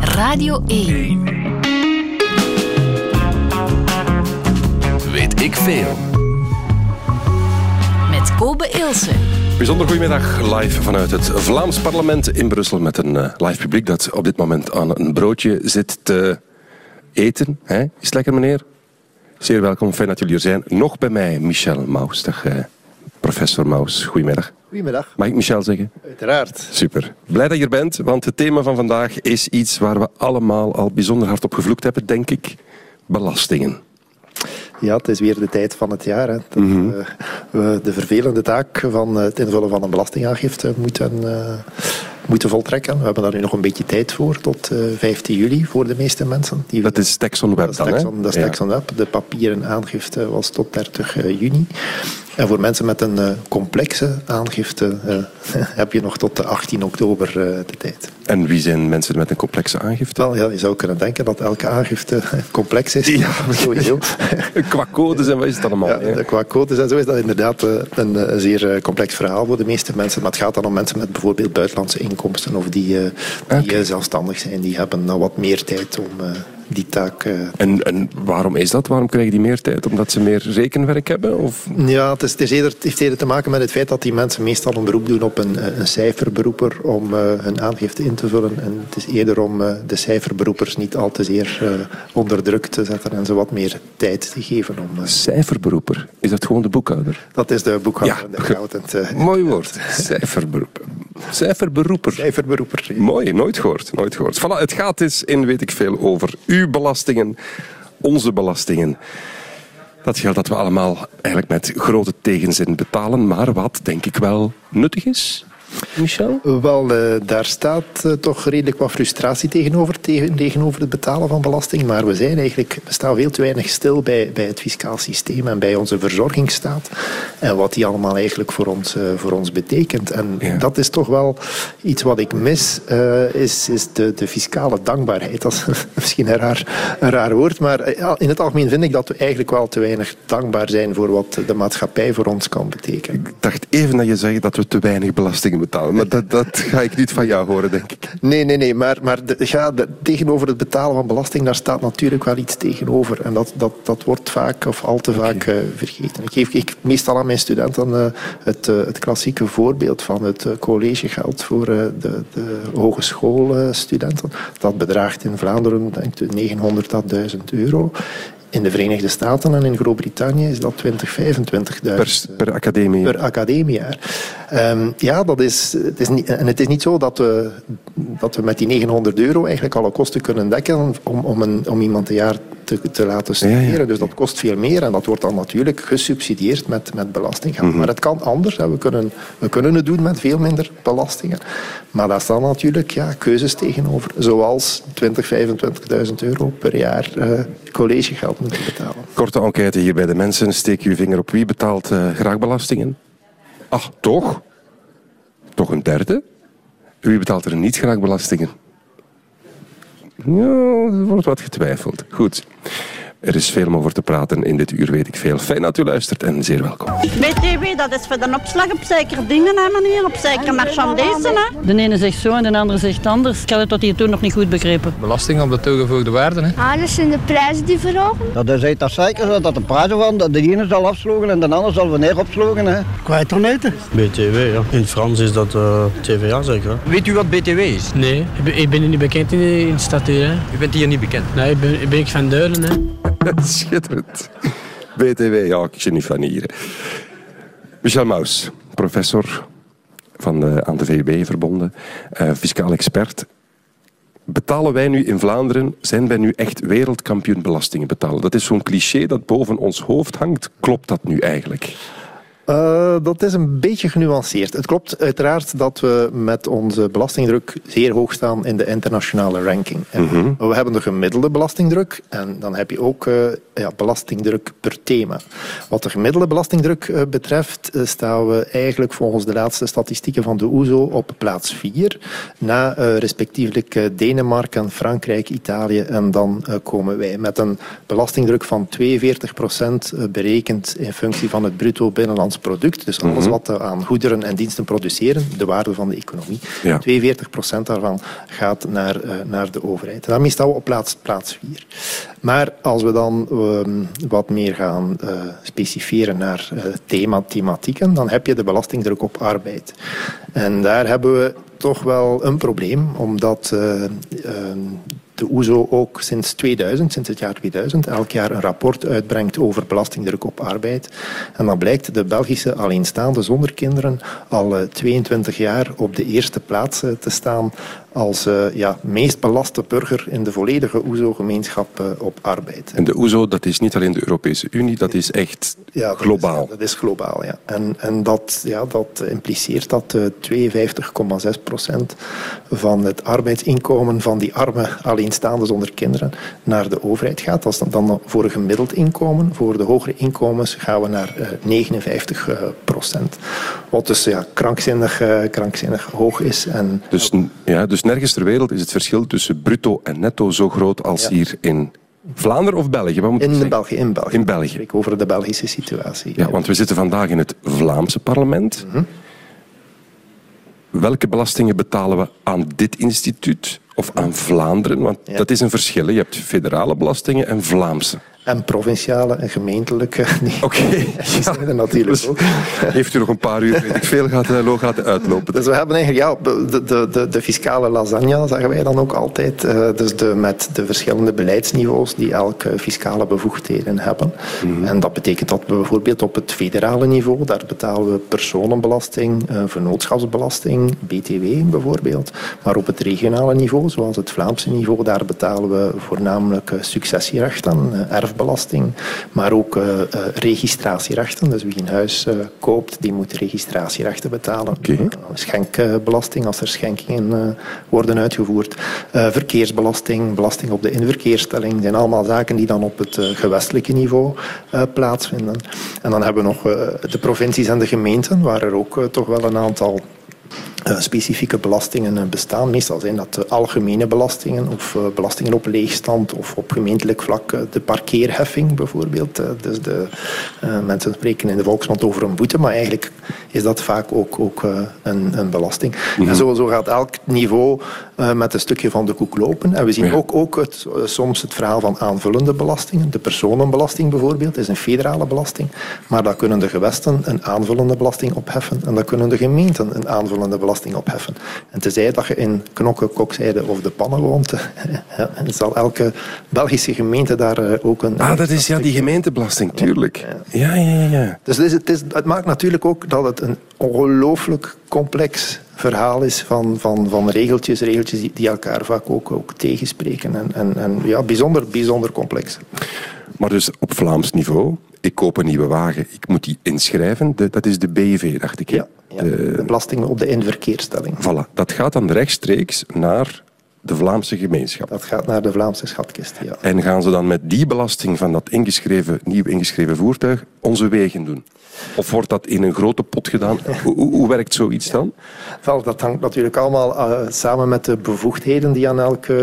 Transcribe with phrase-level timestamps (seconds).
[0.00, 1.24] Radio 1.
[5.12, 5.96] Weet ik veel.
[8.10, 9.10] Met Kobe Ilse.
[9.56, 14.10] Bijzonder goedemiddag, live vanuit het Vlaams parlement in Brussel met een uh, live publiek dat
[14.10, 16.40] op dit moment aan een broodje zit te
[17.12, 17.58] eten.
[17.64, 17.80] Hè?
[17.80, 18.62] Is het lekker, meneer?
[19.38, 20.62] Zeer welkom, fijn dat jullie er zijn.
[20.66, 22.22] Nog bij mij Michel Maus.
[22.22, 22.54] Dag, uh,
[23.24, 24.04] professor Maus.
[24.04, 24.52] Goedemiddag.
[24.68, 25.14] Goedemiddag.
[25.16, 25.90] Mag ik Michel zeggen?
[26.04, 26.68] Uiteraard.
[26.70, 27.14] Super.
[27.26, 30.74] Blij dat je er bent, want het thema van vandaag is iets waar we allemaal
[30.74, 32.54] al bijzonder hard op gevloekt hebben, denk ik.
[33.06, 33.80] Belastingen.
[34.80, 36.28] Ja, het is weer de tijd van het jaar.
[36.28, 37.04] Hè, dat mm -hmm.
[37.50, 41.54] we de vervelende taak van het invullen van een belastingaangifte moeten, uh,
[42.26, 42.98] moeten voltrekken.
[42.98, 45.94] We hebben daar nu nog een beetje tijd voor, tot uh, 15 juli voor de
[45.96, 46.64] meeste mensen.
[46.66, 48.02] Die dat is Texon Web dan, hè?
[48.20, 48.90] Dat is Texon Web.
[48.96, 51.66] De papieren aangifte was tot 30 juni.
[52.36, 54.98] En voor mensen met een uh, complexe aangifte
[55.80, 58.08] heb je nog tot de 18 oktober de tijd.
[58.26, 60.22] En wie zijn mensen met een complexe aangifte?
[60.22, 63.06] Wel, ja, je zou kunnen denken dat elke aangifte complex is.
[63.06, 63.98] Ja, sowieso.
[64.68, 65.88] qua codes en wat is het allemaal?
[65.88, 66.22] Ja, ja.
[66.22, 69.92] Qua codes en zo is dat inderdaad een, een zeer complex verhaal voor de meeste
[69.96, 70.22] mensen.
[70.22, 72.86] Maar het gaat dan om mensen met bijvoorbeeld buitenlandse inkomsten of die,
[73.48, 73.84] die okay.
[73.84, 74.60] zelfstandig zijn.
[74.60, 76.20] Die hebben nou wat meer tijd om
[76.68, 77.24] die taak.
[77.24, 77.32] Uh...
[77.56, 78.86] En, en waarom is dat?
[78.86, 79.86] Waarom krijgen die meer tijd?
[79.86, 81.38] Omdat ze meer rekenwerk hebben?
[81.38, 81.66] Of?
[81.76, 84.02] Ja, het, is, het, is eerder, het heeft eerder te maken met het feit dat
[84.02, 88.14] die mensen meestal een beroep doen op een, een cijferberoeper om uh, hun aangifte in
[88.14, 88.62] te vullen.
[88.62, 91.62] En het is eerder om uh, de cijferberoepers niet al te zeer
[92.12, 94.78] onder druk te zetten en ze wat meer tijd te geven.
[94.78, 96.08] Om, Cijferberoeper?
[96.20, 97.26] Is dat gewoon de boekhouder?
[97.32, 98.36] Dat is de boekhouder, ja.
[98.36, 98.94] de accountant.
[99.16, 99.78] Mooi woord.
[99.90, 100.82] Cijferberoeper.
[101.30, 102.12] Cijferberoeper.
[102.12, 102.84] Cijferberoeper.
[102.94, 103.02] Ja.
[103.02, 103.92] Mooi, nooit gehoord.
[103.92, 104.38] Nooit gehoord.
[104.38, 107.36] Voilà, het gaat dus in weet ik veel over uw belastingen,
[108.00, 108.98] onze belastingen.
[110.02, 114.52] Dat geld dat we allemaal eigenlijk met grote tegenzin betalen, maar wat denk ik wel
[114.68, 115.44] nuttig is.
[115.94, 116.40] Michel?
[116.42, 121.40] Wel, uh, daar staat uh, toch redelijk wat frustratie tegenover, tegen, tegenover het betalen van
[121.40, 121.86] belasting.
[121.86, 125.48] Maar we, zijn eigenlijk, we staan veel te weinig stil bij, bij het fiscaal systeem
[125.48, 126.90] en bij onze verzorgingsstaat.
[127.38, 130.10] En wat die allemaal eigenlijk voor ons, uh, voor ons betekent.
[130.10, 130.56] En ja.
[130.56, 131.36] dat is toch wel
[131.80, 132.80] iets wat ik mis,
[133.32, 135.42] is, is de, de fiscale dankbaarheid.
[135.42, 135.64] Dat is
[135.94, 139.50] misschien een raar, een raar woord, maar in het algemeen vind ik dat we eigenlijk
[139.50, 143.20] wel te weinig dankbaar zijn voor wat de maatschappij voor ons kan betekenen.
[143.20, 145.94] Ik dacht even dat je zei dat we te weinig belastingen betalen.
[145.94, 148.08] Maar dat, dat ga ik niet van jou horen, denk ik.
[148.20, 148.74] Nee, nee, nee.
[148.74, 152.56] Maar, maar de, ja, de, tegenover het betalen van belasting, daar staat natuurlijk wel iets
[152.56, 153.20] tegenover.
[153.20, 155.56] En dat, dat, dat wordt vaak of al te vaak okay.
[155.56, 156.22] uh, vergeten.
[156.22, 158.06] Ik geef ik meestal aan mijn studenten uh,
[158.42, 164.30] het, uh, het klassieke voorbeeld van het collegegeld voor de, de hogeschoolstudenten.
[164.58, 167.90] Dat bedraagt in Vlaanderen denk ik 900 tot 1000 euro.
[168.54, 171.24] In de Verenigde Staten en in Groot-Brittannië is dat 20, 25.000
[171.82, 173.04] per, per academie.
[173.04, 173.98] Per academiejaar.
[174.52, 177.50] Um, ja, dat is, het is niet, en het is niet zo dat we,
[177.94, 181.80] dat we met die 900 euro eigenlijk alle kosten kunnen dekken om, om, een, om
[181.80, 183.62] iemand een jaar te, te laten studeren.
[183.62, 183.84] Ja, ja.
[183.84, 187.64] Dus dat kost veel meer en dat wordt dan natuurlijk gesubsidieerd met, met belastinggeld.
[187.64, 187.78] Mm -hmm.
[187.78, 188.56] Maar het kan anders.
[188.56, 191.38] We kunnen, we kunnen het doen met veel minder belastingen.
[191.90, 194.10] Maar daar staan natuurlijk ja, keuzes tegenover.
[194.18, 197.40] Zoals 20, 25.000 euro per jaar uh,
[197.72, 199.04] collegegeld moeten betalen.
[199.14, 200.54] Korte enquête hier bij de mensen.
[200.54, 202.96] Steek je vinger op wie betaalt uh, graag belastingen?
[203.68, 204.42] Ach, toch?
[205.54, 206.22] Toch een derde?
[207.00, 208.48] Wie betaalt er niet graag belastingen?
[210.16, 212.04] Ja, er wordt wat getwijfeld.
[212.10, 212.46] Goed.
[213.24, 215.38] Er is veel om over te praten in dit uur, weet ik veel.
[215.38, 216.92] Fijn dat u luistert en zeer welkom.
[217.00, 220.04] BTW, dat is voor de opslag op zekere dingen, hè, meneer.
[220.04, 221.74] Op zekere marchandisen, hè.
[221.74, 223.42] De ene zegt zo en de andere zegt anders.
[223.42, 224.94] Ik had het tot hier toen nog niet goed begrepen.
[225.00, 226.62] Belasting op de toegevoegde waarde, hè.
[226.62, 228.32] Ah, dat zijn de prijzen die verhogen.
[228.32, 231.48] Dat is dat zeker zo, dat de prijzen van de ene zal afslogen en de
[231.48, 232.80] andere zal wanneer opslogen, hè.
[233.02, 233.74] Kwijt dan eten?
[233.90, 234.62] BTW, ja.
[234.70, 236.70] In het Frans is dat uh, TVA, zeker.
[236.70, 236.90] Hè?
[236.90, 237.90] Weet u wat BTW is?
[237.94, 240.32] Nee, ik ben, ik ben niet bekend in de, in de stad hier, hè.
[240.54, 241.34] U bent hier niet bekend?
[241.34, 242.74] Nee, ik ben, ik ben ik van Deulen, hè.
[243.42, 244.30] Schitterend.
[244.96, 246.50] BTW, ja, ik zit niet van hier.
[247.80, 249.46] Michel Maus, professor
[250.16, 251.74] van de, aan de VUB verbonden,
[252.20, 253.26] uh, fiscaal expert.
[254.24, 258.20] Betalen wij nu in Vlaanderen, zijn wij nu echt wereldkampioen belastingen betalen?
[258.20, 260.50] Dat is zo'n cliché dat boven ons hoofd hangt.
[260.60, 261.76] Klopt dat nu eigenlijk?
[262.46, 264.52] Uh, dat is een beetje genuanceerd.
[264.52, 269.84] Het klopt uiteraard dat we met onze belastingdruk zeer hoog staan in de internationale ranking.
[269.92, 270.34] Mm -hmm.
[270.38, 275.20] We hebben de gemiddelde belastingdruk en dan heb je ook uh, ja, belastingdruk per thema.
[275.68, 280.46] Wat de gemiddelde belastingdruk uh, betreft staan we eigenlijk volgens de laatste statistieken van de
[280.46, 281.98] OESO e op plaats 4.
[282.38, 289.92] Na respectievelijk Denemarken, Frankrijk, Italië en dan komen wij met een belastingdruk van 42 procent
[290.10, 292.84] berekend in functie van het bruto binnenlands product.
[292.84, 293.30] Dus alles Mhm.
[293.30, 296.38] wat we aan goederen en diensten produceren, de waarde van de economie.
[296.62, 296.78] Ja.
[296.78, 300.04] 42% daarvan gaat naar, eh, naar de overheid.
[300.06, 301.66] Daarmee staan we op plaats, plaats 4.
[302.20, 305.08] Maar als we dan ehm, wat meer gaan eh,
[305.42, 309.74] specifieren naar eh, thema, thematieken, dan heb je de belastingdruk op arbeid.
[310.32, 314.58] En daar hebben we toch wel een probleem, omdat eh, ehm,
[315.14, 319.66] de OESO ook sinds 2000, sinds het jaar 2000, elk jaar een rapport uitbrengt over
[319.66, 320.88] belastingdruk op arbeid.
[321.36, 326.40] En dan blijkt de Belgische alleenstaande zonder kinderen al eh, 22 jaar op de eerste
[326.40, 327.52] plaats eh, te staan
[327.94, 332.72] als eh, ja, meest belaste burger in de volledige OESO-gemeenschap eh, op arbeid.
[332.74, 335.98] En de OESO, dat is niet alleen de Europese Unie, dat is echt Ja, dat
[335.98, 336.42] globaal.
[336.42, 337.38] Is, dat is globaal, ja.
[337.44, 340.02] En, en dat, ja, dat impliceert dat eh
[341.34, 341.94] 52,6 procent
[342.50, 346.10] van het arbeidsinkomen van die arme alleenstaanden zonder kinderen
[346.42, 347.42] naar de overheid gaat.
[347.42, 349.34] Dat is dan, dan voor een gemiddeld inkomen.
[349.34, 353.16] Voor de hogere inkomens gaan we naar eh 59 procent.
[353.68, 356.46] Wat dus ja, krankzinnig, krankzinnig hoog is.
[356.46, 357.10] En, Dus,
[357.44, 361.02] ja, dus nergens ter wereld is het verschil tussen bruto en netto zo groot als
[361.02, 361.08] Ja.
[361.08, 361.72] hier in
[362.14, 363.00] Vlaanderen of België?
[363.00, 363.48] Wat moet ik in?
[363.48, 364.14] België, in België.
[364.14, 364.66] In Ik België.
[364.72, 366.12] over de Belgische situatie.
[366.16, 368.64] Ja, want we zitten vandaag in het Vlaamse parlement.
[368.68, 368.82] Mhm.
[370.70, 374.78] Welke belastingen betalen we aan dit instituut of aan Vlaanderen?
[374.80, 375.16] Want Ja.
[375.16, 375.88] dat is een verschil.
[375.88, 377.98] Je hebt federale belastingen en Vlaamse.
[378.24, 380.04] En provinciale en gemeentelijke.
[380.42, 380.84] Oké.
[381.22, 382.18] zijn er natuurlijk Dus ook.
[382.78, 384.28] heeft u nog een paar uur, weet ik veel, gaat,
[384.62, 385.34] laten uitlopen.
[385.34, 388.92] Dus we hebben eigenlijk ja, de, de, de, de fiscale lasagne, zeggen wij dan ook
[388.92, 389.44] altijd.
[389.44, 394.12] Eh, dus de, met de verschillende beleidsniveaus die elke fiscale bevoegdheden hebben.
[394.64, 399.42] En dat betekent dat we bijvoorbeeld op het federale niveau, daar betalen we personenbelasting, eh,
[399.46, 402.10] vennootschapsbelasting, BTW bijvoorbeeld.
[402.42, 407.96] Maar op het regionale niveau, zoals het Vlaamse niveau, daar betalen we voornamelijk successierechten, eh,
[408.14, 408.72] erfbelasting,
[409.12, 411.30] maar ook eh, eh, registratierechten.
[411.30, 414.56] Dus wie een huis eh, koopt, die moet registratierechten betalen.
[415.14, 417.36] Schenkbelasting als er schenkingen
[417.68, 418.54] worden uitgevoerd.
[418.92, 421.62] Verkeersbelasting, belasting op de inverkeerstelling.
[421.62, 424.14] zijn allemaal zaken die dan op het gewestelijke niveau
[424.74, 425.36] plaatsvinden.
[425.82, 426.42] En dan hebben we nog
[426.90, 429.80] de provincies en de gemeenten, waar er ook toch wel een aantal
[430.64, 432.50] eh, specifieke belastingen eh, bestaan.
[432.50, 437.32] Meestal zijn dat de algemene belastingen of eh, belastingen op leegstand of op gemeentelijk vlak
[437.32, 439.18] eh, de parkeerheffing bijvoorbeeld.
[439.18, 439.86] Eh, dus de,
[440.40, 442.92] eh, mensen spreken in de volksmond over een boete, maar eigenlijk
[443.30, 445.74] is dat vaak ook, ook eh, een, een belasting.
[446.06, 447.60] En zo, zo gaat elk niveau
[447.94, 449.54] eh, met een stukje van de koek lopen.
[449.54, 449.92] En we zien Ja.
[449.92, 452.90] ook, ook het, eh, soms het verhaal van aanvullende belastingen.
[452.90, 455.48] De personenbelasting bijvoorbeeld is een federale belasting,
[455.86, 459.88] maar daar kunnen de gewesten een aanvullende belasting opheffen en daar kunnen de gemeenten een
[459.88, 461.16] aanvullende belasting opheffen.
[461.50, 464.34] En tenzij dat je in Knokke, Kokzijde of de Pannen woont,
[465.26, 465.92] zal elke
[466.28, 468.00] Belgische gemeente daar eh, ook een...
[468.00, 470.06] Ah, dat is ja die gemeentebelasting, tuurlijk.
[470.30, 470.88] Ja, ja, ja.
[470.90, 471.18] ja.
[471.22, 476.02] Dus het, is, het, is, het maakt natuurlijk ook dat het een ongelooflijk complex verhaal
[476.02, 480.16] is van, van, van regeltjes, regeltjes die, die elkaar vaak ook, ook tegenspreken.
[480.16, 482.38] En, en, en ja, bijzonder, bijzonder complex.
[483.18, 487.16] Maar dus op Vlaams niveau, ik koop een nieuwe wagen, ik moet die inschrijven.
[487.30, 488.50] Dat is de BV, dacht ik.
[488.50, 489.02] Ja, ja.
[489.02, 490.96] De belastingen op de inverkeerstelling.
[490.98, 493.22] Voilà, dat gaat dan rechtstreeks naar
[493.60, 494.68] de Vlaamse gemeenschap.
[494.68, 496.36] Dat gaat naar de Vlaamse schatkist, ja.
[496.40, 501.04] En gaan ze dan met die belasting van dat ingeschreven, nieuw ingeschreven voertuig onze wegen
[501.04, 501.24] doen?
[501.76, 503.38] Of wordt dat in een grote pot gedaan?
[503.62, 504.92] Hoe, hoe, hoe werkt zoiets dan?
[505.44, 509.18] Wel, dat hangt natuurlijk allemaal eh, samen met de bevoegdheden die aan elk eh,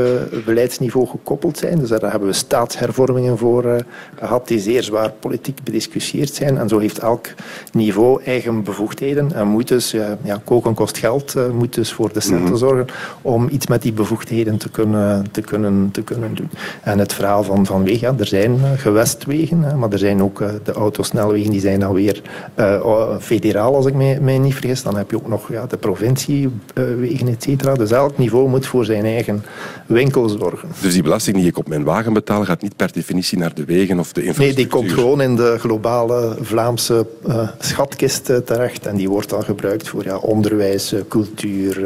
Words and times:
beleidsniveau 0.46 1.08
gekoppeld 1.08 1.58
zijn. 1.58 1.80
Dus 1.80 1.90
daar 1.90 2.12
hebben 2.12 2.30
we 2.30 2.36
staatshervormingen 2.36 3.38
voor 3.38 3.66
eh, 3.66 3.84
gehad 4.20 4.48
die 4.48 4.60
zeer 4.60 4.84
zwaar 4.84 5.12
politiek 5.12 5.64
bediscussieerd 5.64 6.34
zijn. 6.34 6.58
En 6.58 6.70
zo 6.70 6.80
heeft 6.80 7.00
elk 7.00 7.28
niveau 7.72 8.24
eigen 8.24 8.64
bevoegdheden 8.64 9.34
en 9.34 9.48
moet 9.48 9.68
dus, 9.68 9.92
ja, 9.92 10.18
ja, 10.24 10.42
koken 10.44 10.74
kost 10.74 10.98
geld, 10.98 11.36
moet 11.54 11.74
dus 11.74 11.94
voor 11.94 12.14
de 12.14 12.20
centen 12.20 12.58
zorgen 12.58 12.86
om 13.22 13.48
iets 13.52 13.68
met 13.68 13.82
die 13.82 13.94
bevoegdheden 13.94 14.58
te 14.58 14.70
kunnen, 14.70 15.32
te 15.32 15.42
kunnen, 15.42 15.90
te 15.92 16.02
kunnen 16.02 16.36
doen. 16.36 16.50
En 16.82 17.00
het 17.00 17.14
verhaal 17.14 17.44
van, 17.44 17.66
van 17.66 17.84
wegen, 17.84 18.12
ja, 18.12 18.20
er 18.20 18.28
zijn 18.28 18.60
gewestwegen, 18.78 19.80
maar 19.80 19.92
er 19.92 20.00
zijn 20.00 20.24
ook 20.24 20.44
de 20.64 20.74
autosnelwegen, 21.12 21.52
die 21.52 21.60
zijn 21.60 21.80
dan 21.80 21.94
weer 21.94 22.22
eh, 22.56 23.16
federaal, 23.20 23.76
als 23.76 23.86
ik 23.86 23.94
mij, 23.94 24.20
mij 24.22 24.38
niet 24.40 24.54
vergis. 24.54 24.84
Dan 24.84 24.98
heb 24.98 25.10
je 25.10 25.16
ook 25.16 25.28
nog 25.28 25.52
ja, 25.52 25.66
de 25.66 25.78
provinciewegen, 25.78 27.28
et 27.28 27.44
cetera. 27.44 27.74
Dus 27.74 27.92
elk 27.92 28.18
niveau 28.18 28.50
moet 28.50 28.66
voor 28.66 28.86
zijn 28.86 29.06
eigen 29.06 29.44
winkel 29.86 30.30
zorgen. 30.30 30.70
Dus 30.82 30.94
die 30.94 31.04
belasting 31.04 31.38
die 31.38 31.48
ik 31.48 31.58
op 31.58 31.68
mijn 31.68 31.84
wagen 31.84 32.14
betaal, 32.14 32.44
gaat 32.46 32.62
niet 32.62 32.76
per 32.76 32.92
definitie 32.92 33.38
naar 33.38 33.54
de 33.54 33.66
wegen 33.66 34.00
of 34.00 34.14
de 34.14 34.20
Nee, 34.20 34.30
infrastructuur? 34.30 34.70
die 34.70 34.80
komt 34.80 34.92
gewoon 35.00 35.22
in 35.22 35.36
de 35.36 35.56
globale 35.60 36.38
Vlaamse 36.42 37.06
eh, 37.28 37.48
schatkist 37.60 38.26
terecht. 38.46 38.86
En 38.86 38.96
die 38.96 39.10
wordt 39.10 39.30
dan 39.30 39.44
gebruikt 39.44 39.88
voor 39.88 40.04
ja, 40.04 40.18
onderwijs, 40.18 40.94
eh, 40.94 41.00
cultuur, 41.08 41.80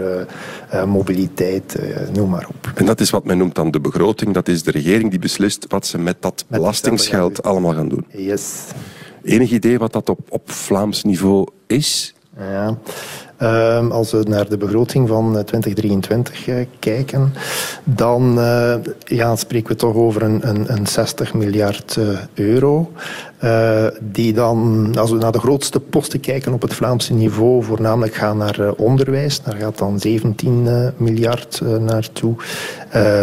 mobiliteit, 0.88 1.75
noem 2.13 2.29
maar 2.29 2.46
op. 2.50 2.72
En 2.75 2.86
dat 2.86 3.00
is 3.00 3.10
wat 3.10 3.25
men 3.25 3.38
noemt 3.38 3.55
dan 3.55 3.72
de 3.72 3.79
begroting. 3.79 4.34
Dat 4.34 4.48
is 4.48 4.63
de 4.63 4.72
regering 4.72 5.10
die 5.10 5.20
beslist 5.20 5.65
wat 5.67 5.86
ze 5.86 5.98
met 5.98 6.15
dat 6.20 6.46
Met 6.48 6.60
belastingsgeld 6.60 7.44
allemaal 7.44 7.74
gaan 7.74 7.88
doen. 7.89 8.05
Yes. 8.12 8.51
Enig 9.25 9.51
idee 9.51 9.77
wat 9.77 9.94
dat 9.94 10.10
op, 10.10 10.20
op 10.29 10.51
Vlaams 10.51 11.03
niveau 11.03 11.48
is? 11.67 12.13
Ja. 12.38 12.77
Ehm, 13.37 13.91
als 13.91 14.11
we 14.11 14.25
naar 14.27 14.49
de 14.49 14.57
begroting 14.57 15.07
van 15.07 15.25
eh, 15.37 15.43
2023 15.43 16.47
eh, 16.47 16.55
kijken, 16.79 17.33
dan 17.83 18.39
eh, 18.39 18.75
ja, 19.03 19.35
spreken 19.35 19.67
we 19.67 19.75
toch 19.75 19.95
over 19.95 20.21
een, 20.23 20.47
een, 20.49 20.65
een 20.73 20.87
60 20.87 21.33
miljard 21.33 21.97
eh, 21.97 22.05
euro. 22.33 22.91
eh, 23.39 23.85
die 24.01 24.33
dan, 24.33 24.91
als 24.97 25.11
we 25.11 25.17
naar 25.17 25.31
de 25.31 25.39
grootste 25.39 25.79
posten 25.79 26.19
kijken 26.19 26.53
op 26.53 26.61
het 26.61 26.73
Vlaamse 26.73 27.13
niveau, 27.13 27.63
voornamelijk 27.63 28.15
gaan 28.15 28.37
naar 28.37 28.59
eh, 28.59 28.71
onderwijs. 28.77 29.41
Daar 29.41 29.55
gaat 29.55 29.77
dan 29.77 29.99
17 29.99 30.67
eh, 30.67 30.87
miljard 30.97 31.59
eh, 31.63 31.77
naartoe. 31.77 32.35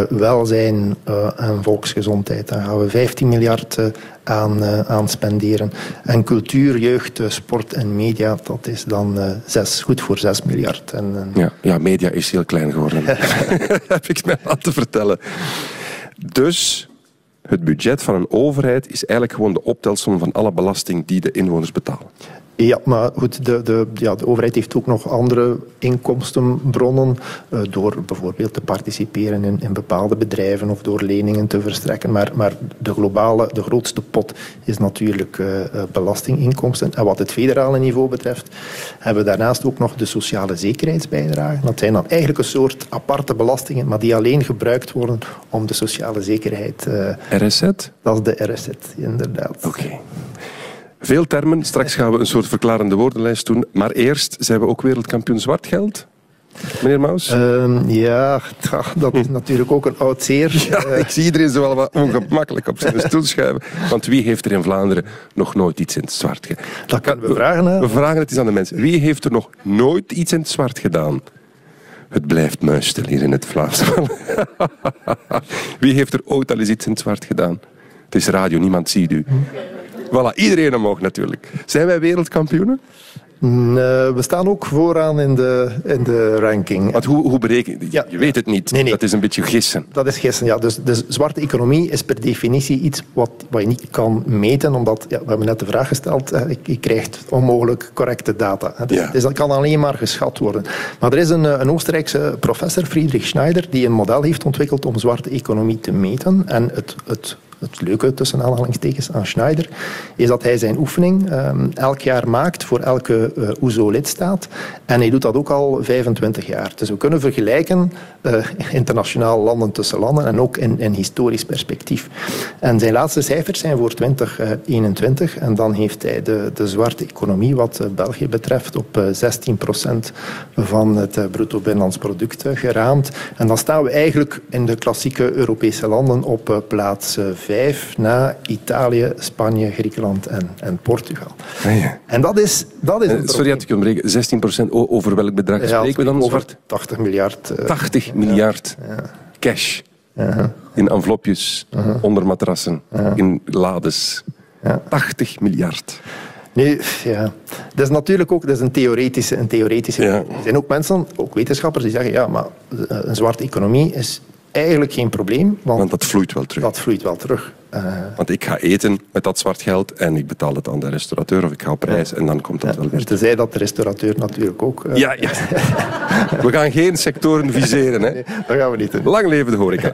Welzijn 0.08 0.96
en 1.36 1.62
volksgezondheid, 1.62 2.48
daar 2.48 2.62
gaan 2.62 2.78
we 2.78 2.88
15 2.90 3.28
miljard 3.28 3.78
aan, 4.22 4.64
aan, 4.88 5.08
spenderen. 5.08 5.72
En 6.04 6.24
cultuur, 6.24 6.78
jeugd, 6.78 7.20
sport 7.28 7.72
en 7.72 7.96
media, 7.96 8.36
dat 8.42 8.66
is 8.66 8.84
dan 8.84 9.18
zes, 9.46 9.82
goed 9.82 10.00
voor 10.02 10.18
6 10.18 10.42
miljard. 10.42 10.92
En, 10.92 11.16
en... 11.16 11.32
Ja, 11.34 11.52
ja, 11.62 11.78
media 11.78 12.10
is 12.10 12.30
heel 12.30 12.44
klein 12.44 12.72
geworden. 12.72 13.04
Heb 13.88 14.06
ik 14.06 14.24
mij 14.24 14.36
laten 14.44 14.72
vertellen. 14.72 15.18
Dus 16.16 16.88
het 17.42 17.64
budget 17.64 18.02
van 18.02 18.14
een 18.14 18.30
overheid 18.30 18.90
is 18.90 19.04
eigenlijk 19.04 19.32
gewoon 19.38 19.52
de 19.52 19.62
optelsom 19.62 20.18
van 20.18 20.32
alle 20.32 20.52
belasting 20.52 21.06
die 21.06 21.20
de 21.20 21.30
inwoners 21.30 21.72
betalen. 21.72 22.06
Ja, 22.66 22.78
maar 22.84 23.10
goed, 23.16 23.44
de, 23.44 23.62
de, 23.62 23.86
ja, 23.94 24.14
de 24.14 24.26
overheid 24.26 24.54
heeft 24.54 24.74
ook 24.74 24.86
nog 24.86 25.08
andere 25.08 25.56
inkomstenbronnen 25.78 27.16
uh, 27.48 27.60
door 27.70 28.02
bijvoorbeeld 28.06 28.52
te 28.52 28.60
participeren 28.60 29.44
in, 29.44 29.60
in, 29.60 29.72
bepaalde 29.72 30.16
bedrijven 30.16 30.70
of 30.70 30.82
door 30.82 31.02
leningen 31.02 31.46
te 31.46 31.60
verstrekken. 31.60 32.12
Maar, 32.12 32.30
maar 32.34 32.52
de 32.78 32.92
globale, 32.92 33.50
de 33.52 33.62
grootste 33.62 34.00
pot 34.00 34.34
is 34.64 34.78
natuurlijk 34.78 35.38
uh, 35.38 35.48
belastinginkomsten. 35.92 36.94
En 36.94 37.04
wat 37.04 37.18
het 37.18 37.32
federale 37.32 37.78
niveau 37.78 38.08
betreft, 38.08 38.48
hebben 38.98 39.24
we 39.24 39.28
daarnaast 39.28 39.64
ook 39.64 39.78
nog 39.78 39.94
de 39.94 40.04
sociale 40.04 40.56
zekerheidsbijdrage. 40.56 41.66
Dat 41.66 41.78
zijn 41.78 41.92
dan 41.92 42.08
eigenlijk 42.08 42.38
een 42.38 42.44
soort 42.44 42.86
aparte 42.88 43.34
belastingen, 43.34 43.86
maar 43.86 43.98
die 43.98 44.16
alleen 44.16 44.44
gebruikt 44.44 44.92
worden 44.92 45.18
om 45.50 45.66
de 45.66 45.74
sociale 45.74 46.22
zekerheid... 46.22 46.86
RSZ? 47.30 47.62
Dat 48.02 48.16
is 48.16 48.22
de 48.22 48.52
RSZ, 48.52 48.68
inderdaad. 48.96 49.56
Oké. 49.56 49.66
Okay. 49.66 50.00
Veel 51.02 51.26
termen. 51.26 51.64
Straks 51.64 51.94
gaan 51.94 52.12
we 52.12 52.18
een 52.18 52.26
soort 52.26 52.46
verklarende 52.46 52.94
woordenlijst 52.94 53.46
doen. 53.46 53.64
Maar 53.72 53.90
eerst 53.90 54.36
zijn 54.38 54.60
we 54.60 54.66
ook 54.66 54.82
wereldkampioen 54.82 55.40
zwart 55.40 55.66
geld. 55.66 56.06
Meneer 56.82 57.00
Maus? 57.00 57.32
Um, 57.32 57.88
ja, 57.88 58.40
dat 58.96 59.14
is 59.14 59.28
natuurlijk 59.28 59.72
ook 59.72 59.86
een 59.86 59.98
oud 59.98 60.22
zeer. 60.22 60.50
Ja, 60.70 60.84
ik 60.94 61.08
zie 61.08 61.24
iedereen 61.24 61.48
zo 61.48 61.60
wel 61.60 61.74
wat 61.74 61.94
ongemakkelijk 61.94 62.68
op 62.68 62.78
zijn 62.78 63.00
stoel 63.00 63.22
schuiven. 63.22 63.62
Want 63.90 64.06
wie 64.06 64.22
heeft 64.22 64.44
er 64.44 64.52
in 64.52 64.62
Vlaanderen 64.62 65.04
nog 65.34 65.54
nooit 65.54 65.80
iets 65.80 65.96
in 65.96 66.02
het 66.02 66.12
zwart 66.12 66.46
gedaan? 66.46 66.64
Dat 66.86 67.00
kunnen 67.00 67.28
we 67.28 67.34
vragen. 67.34 67.66
Hè? 67.66 67.80
We 67.80 67.88
vragen 67.88 68.18
het 68.18 68.30
eens 68.30 68.38
aan 68.40 68.46
de 68.46 68.52
mensen. 68.52 68.76
Wie 68.76 69.00
heeft 69.00 69.24
er 69.24 69.30
nog 69.30 69.50
nooit 69.62 70.12
iets 70.12 70.32
in 70.32 70.38
het 70.38 70.48
zwart 70.48 70.78
gedaan? 70.78 71.20
Het 72.08 72.26
blijft 72.26 72.62
muisstil 72.62 73.06
hier 73.06 73.22
in 73.22 73.32
het 73.32 73.46
Vlaams. 73.46 73.82
wie 75.80 75.94
heeft 75.94 76.12
er 76.12 76.20
ooit 76.24 76.50
al 76.50 76.58
eens 76.58 76.68
iets 76.68 76.84
in 76.84 76.90
het 76.90 77.00
zwart 77.00 77.24
gedaan? 77.24 77.60
Het 78.04 78.14
is 78.14 78.26
radio, 78.26 78.58
niemand 78.58 78.90
ziet 78.90 79.12
u. 79.12 79.24
Voilà, 80.12 80.34
iedereen 80.34 80.74
omhoog 80.74 81.00
natuurlijk. 81.00 81.50
Zijn 81.66 81.86
wij 81.86 82.00
wereldkampioenen? 82.00 82.80
Nee, 83.44 84.12
we 84.12 84.22
staan 84.22 84.48
ook 84.48 84.66
vooraan 84.66 85.20
in 85.20 85.34
de, 85.34 85.70
in 85.84 86.02
de 86.02 86.36
ranking. 86.36 86.92
Want 86.92 87.04
hoe, 87.04 87.28
hoe 87.28 87.38
bereken 87.38 87.76
je? 87.80 87.86
Ja. 87.90 88.06
Je 88.08 88.18
weet 88.18 88.34
het 88.34 88.46
niet. 88.46 88.70
Nee, 88.70 88.82
nee. 88.82 88.92
Dat 88.92 89.02
is 89.02 89.12
een 89.12 89.20
beetje 89.20 89.42
gissen. 89.42 89.86
Dat 89.92 90.06
is 90.06 90.18
gissen, 90.18 90.46
ja. 90.46 90.56
Dus 90.56 90.76
de 90.84 91.04
zwarte 91.08 91.40
economie 91.40 91.90
is 91.90 92.02
per 92.02 92.20
definitie 92.20 92.80
iets 92.80 93.02
wat, 93.12 93.30
wat 93.50 93.60
je 93.60 93.66
niet 93.66 93.86
kan 93.90 94.22
meten, 94.26 94.74
omdat, 94.74 95.06
ja, 95.08 95.18
we 95.18 95.28
hebben 95.28 95.46
net 95.46 95.58
de 95.58 95.66
vraag 95.66 95.88
gesteld, 95.88 96.28
je, 96.28 96.56
je 96.62 96.78
krijgt 96.78 97.18
onmogelijk 97.28 97.90
correcte 97.94 98.36
data. 98.36 98.74
Dus, 98.86 98.96
ja. 98.96 99.10
dus 99.10 99.22
dat 99.22 99.32
kan 99.32 99.50
alleen 99.50 99.80
maar 99.80 99.94
geschat 99.94 100.38
worden. 100.38 100.64
Maar 101.00 101.12
er 101.12 101.18
is 101.18 101.30
een, 101.30 101.60
een 101.60 101.70
Oostenrijkse 101.70 102.36
professor, 102.40 102.84
Friedrich 102.84 103.26
Schneider, 103.26 103.66
die 103.70 103.86
een 103.86 103.92
model 103.92 104.22
heeft 104.22 104.44
ontwikkeld 104.44 104.86
om 104.86 104.98
zwarte 104.98 105.30
economie 105.30 105.80
te 105.80 105.92
meten. 105.92 106.42
En 106.46 106.70
het, 106.74 106.96
het 107.06 107.36
het 107.70 107.80
leuke 107.80 108.14
tussen 108.14 108.42
aanhalingstekens 108.42 109.12
aan 109.12 109.26
Schneider, 109.26 109.68
is 110.16 110.28
dat 110.28 110.42
hij 110.42 110.58
zijn 110.58 110.78
oefening 110.78 111.32
um, 111.32 111.70
elk 111.74 112.00
jaar 112.00 112.28
maakt 112.28 112.64
voor 112.64 112.80
elke 112.80 113.32
uh, 113.36 113.50
OESO-lidstaat. 113.60 114.48
En 114.84 115.00
hij 115.00 115.10
doet 115.10 115.22
dat 115.22 115.34
ook 115.34 115.50
al 115.50 115.78
25 115.82 116.46
jaar. 116.46 116.72
Dus 116.74 116.88
we 116.88 116.96
kunnen 116.96 117.20
vergelijken 117.20 117.92
uh, 118.22 118.46
internationaal 118.70 119.40
landen 119.40 119.72
tussen 119.72 119.98
landen 119.98 120.26
en 120.26 120.40
ook 120.40 120.56
in, 120.56 120.80
in 120.80 120.92
historisch 120.92 121.44
perspectief. 121.44 122.08
En 122.58 122.78
zijn 122.78 122.92
laatste 122.92 123.20
cijfers 123.20 123.58
zijn 123.58 123.76
voor 123.76 123.94
2021. 123.94 125.38
En 125.38 125.54
dan 125.54 125.72
heeft 125.72 126.02
hij 126.02 126.22
de, 126.22 126.50
de 126.54 126.68
zwarte 126.68 127.04
economie, 127.04 127.56
wat 127.56 127.80
België 127.94 128.28
betreft, 128.28 128.76
op 128.76 129.02
16 129.12 129.56
procent 129.56 130.12
van 130.56 130.96
het 130.96 131.30
bruto 131.30 131.60
binnenlands 131.60 131.98
product 131.98 132.44
geraamd. 132.54 133.10
En 133.36 133.46
dan 133.46 133.58
staan 133.58 133.82
we 133.82 133.90
eigenlijk 133.90 134.40
in 134.50 134.66
de 134.66 134.76
klassieke 134.76 135.32
Europese 135.32 135.88
landen 135.88 136.22
op 136.22 136.64
plaats 136.68 137.18
5 137.34 137.51
vijf 137.52 137.98
na 137.98 138.36
Italië, 138.46 139.12
Spanje, 139.16 139.70
Griekenland 139.70 140.26
en, 140.26 140.50
en 140.60 140.78
Portugal. 140.82 141.30
Ah, 141.64 141.80
ja. 141.80 141.98
En 142.06 142.20
dat 142.20 142.38
is, 142.38 142.66
dat 142.80 143.02
is 143.02 143.12
uh, 143.12 143.20
Sorry 143.24 143.48
dat 143.50 143.62
ik 143.62 143.70
onderbreken. 143.70 144.10
16 144.10 144.40
procent, 144.40 144.70
over 144.72 145.14
welk 145.14 145.34
bedrag 145.34 145.60
ja, 145.60 145.66
spreken 145.66 145.98
we 145.98 146.04
dan? 146.04 146.22
Over 146.22 146.44
80 146.66 146.98
miljard. 146.98 147.52
Uh, 147.58 147.66
80 147.66 148.14
miljard 148.14 148.76
cash. 149.38 149.80
-huh. 150.14 150.44
In 150.74 150.88
envelopjes, 150.88 151.66
-huh. 151.70 151.96
onder 152.00 152.26
matrassen, 152.26 152.82
in 153.14 153.40
lades. 153.44 154.24
80 154.88 155.40
miljard. 155.40 156.00
Nu, 156.52 156.80
ja. 157.04 157.32
Dat 157.74 157.86
is 157.86 157.92
natuurlijk 157.92 158.32
ook 158.32 158.46
dat 158.46 158.56
is 158.56 158.60
een 158.60 158.70
theoretische... 158.70 159.36
Een 159.36 159.46
theoretische 159.46 160.06
Er 160.06 160.24
zijn 160.42 160.56
ook 160.56 160.68
mensen, 160.68 161.06
ook 161.16 161.34
wetenschappers, 161.34 161.84
die 161.84 161.92
zeggen 161.92 162.12
ja, 162.12 162.26
maar 162.26 162.44
een 162.88 163.16
zwarte 163.16 163.44
economie 163.44 163.92
is 163.92 164.20
eigenlijk 164.52 164.92
geen 164.92 165.08
probleem. 165.08 165.58
Want, 165.62 165.78
want, 165.78 165.90
dat 165.90 166.04
vloeit 166.04 166.32
wel 166.32 166.44
terug. 166.44 166.64
Dat 166.64 166.78
vloeit 166.78 167.02
wel 167.02 167.16
terug. 167.16 167.52
Uh, 167.74 167.94
want 168.16 168.30
ik 168.30 168.44
ga 168.44 168.58
eten 168.58 168.98
met 169.12 169.24
dat 169.24 169.38
zwart 169.38 169.62
geld 169.62 169.92
en 169.92 170.16
ik 170.16 170.26
betaal 170.26 170.54
het 170.54 170.68
aan 170.68 170.80
de 170.80 170.88
restaurateur 170.88 171.44
of 171.44 171.52
ik 171.52 171.62
ga 171.62 171.70
op 171.70 171.82
reis 171.82 172.10
ja. 172.10 172.16
en 172.16 172.26
dan 172.26 172.40
komt 172.40 172.60
dat 172.60 172.74
ja, 172.74 172.80
wel 172.80 172.90
weer. 172.90 173.04
Tenzij 173.04 173.34
dat 173.34 173.52
de 173.52 173.58
restaurateur 173.58 174.14
natuurlijk 174.18 174.62
ook... 174.62 174.84
Uh, 174.84 174.96
ja, 174.96 175.12
ja. 175.12 175.30
we 176.42 176.48
gaan 176.52 176.72
geen 176.72 176.96
sectoren 176.96 177.52
viseren. 177.52 178.02
Hè. 178.02 178.10
Nee, 178.10 178.24
dat 178.46 178.56
gaan 178.56 178.70
we 178.70 178.76
niet 178.76 178.92
doen. 178.92 179.02
Lang 179.04 179.26
leven 179.26 179.52
de 179.52 179.58
horeca. 179.58 179.92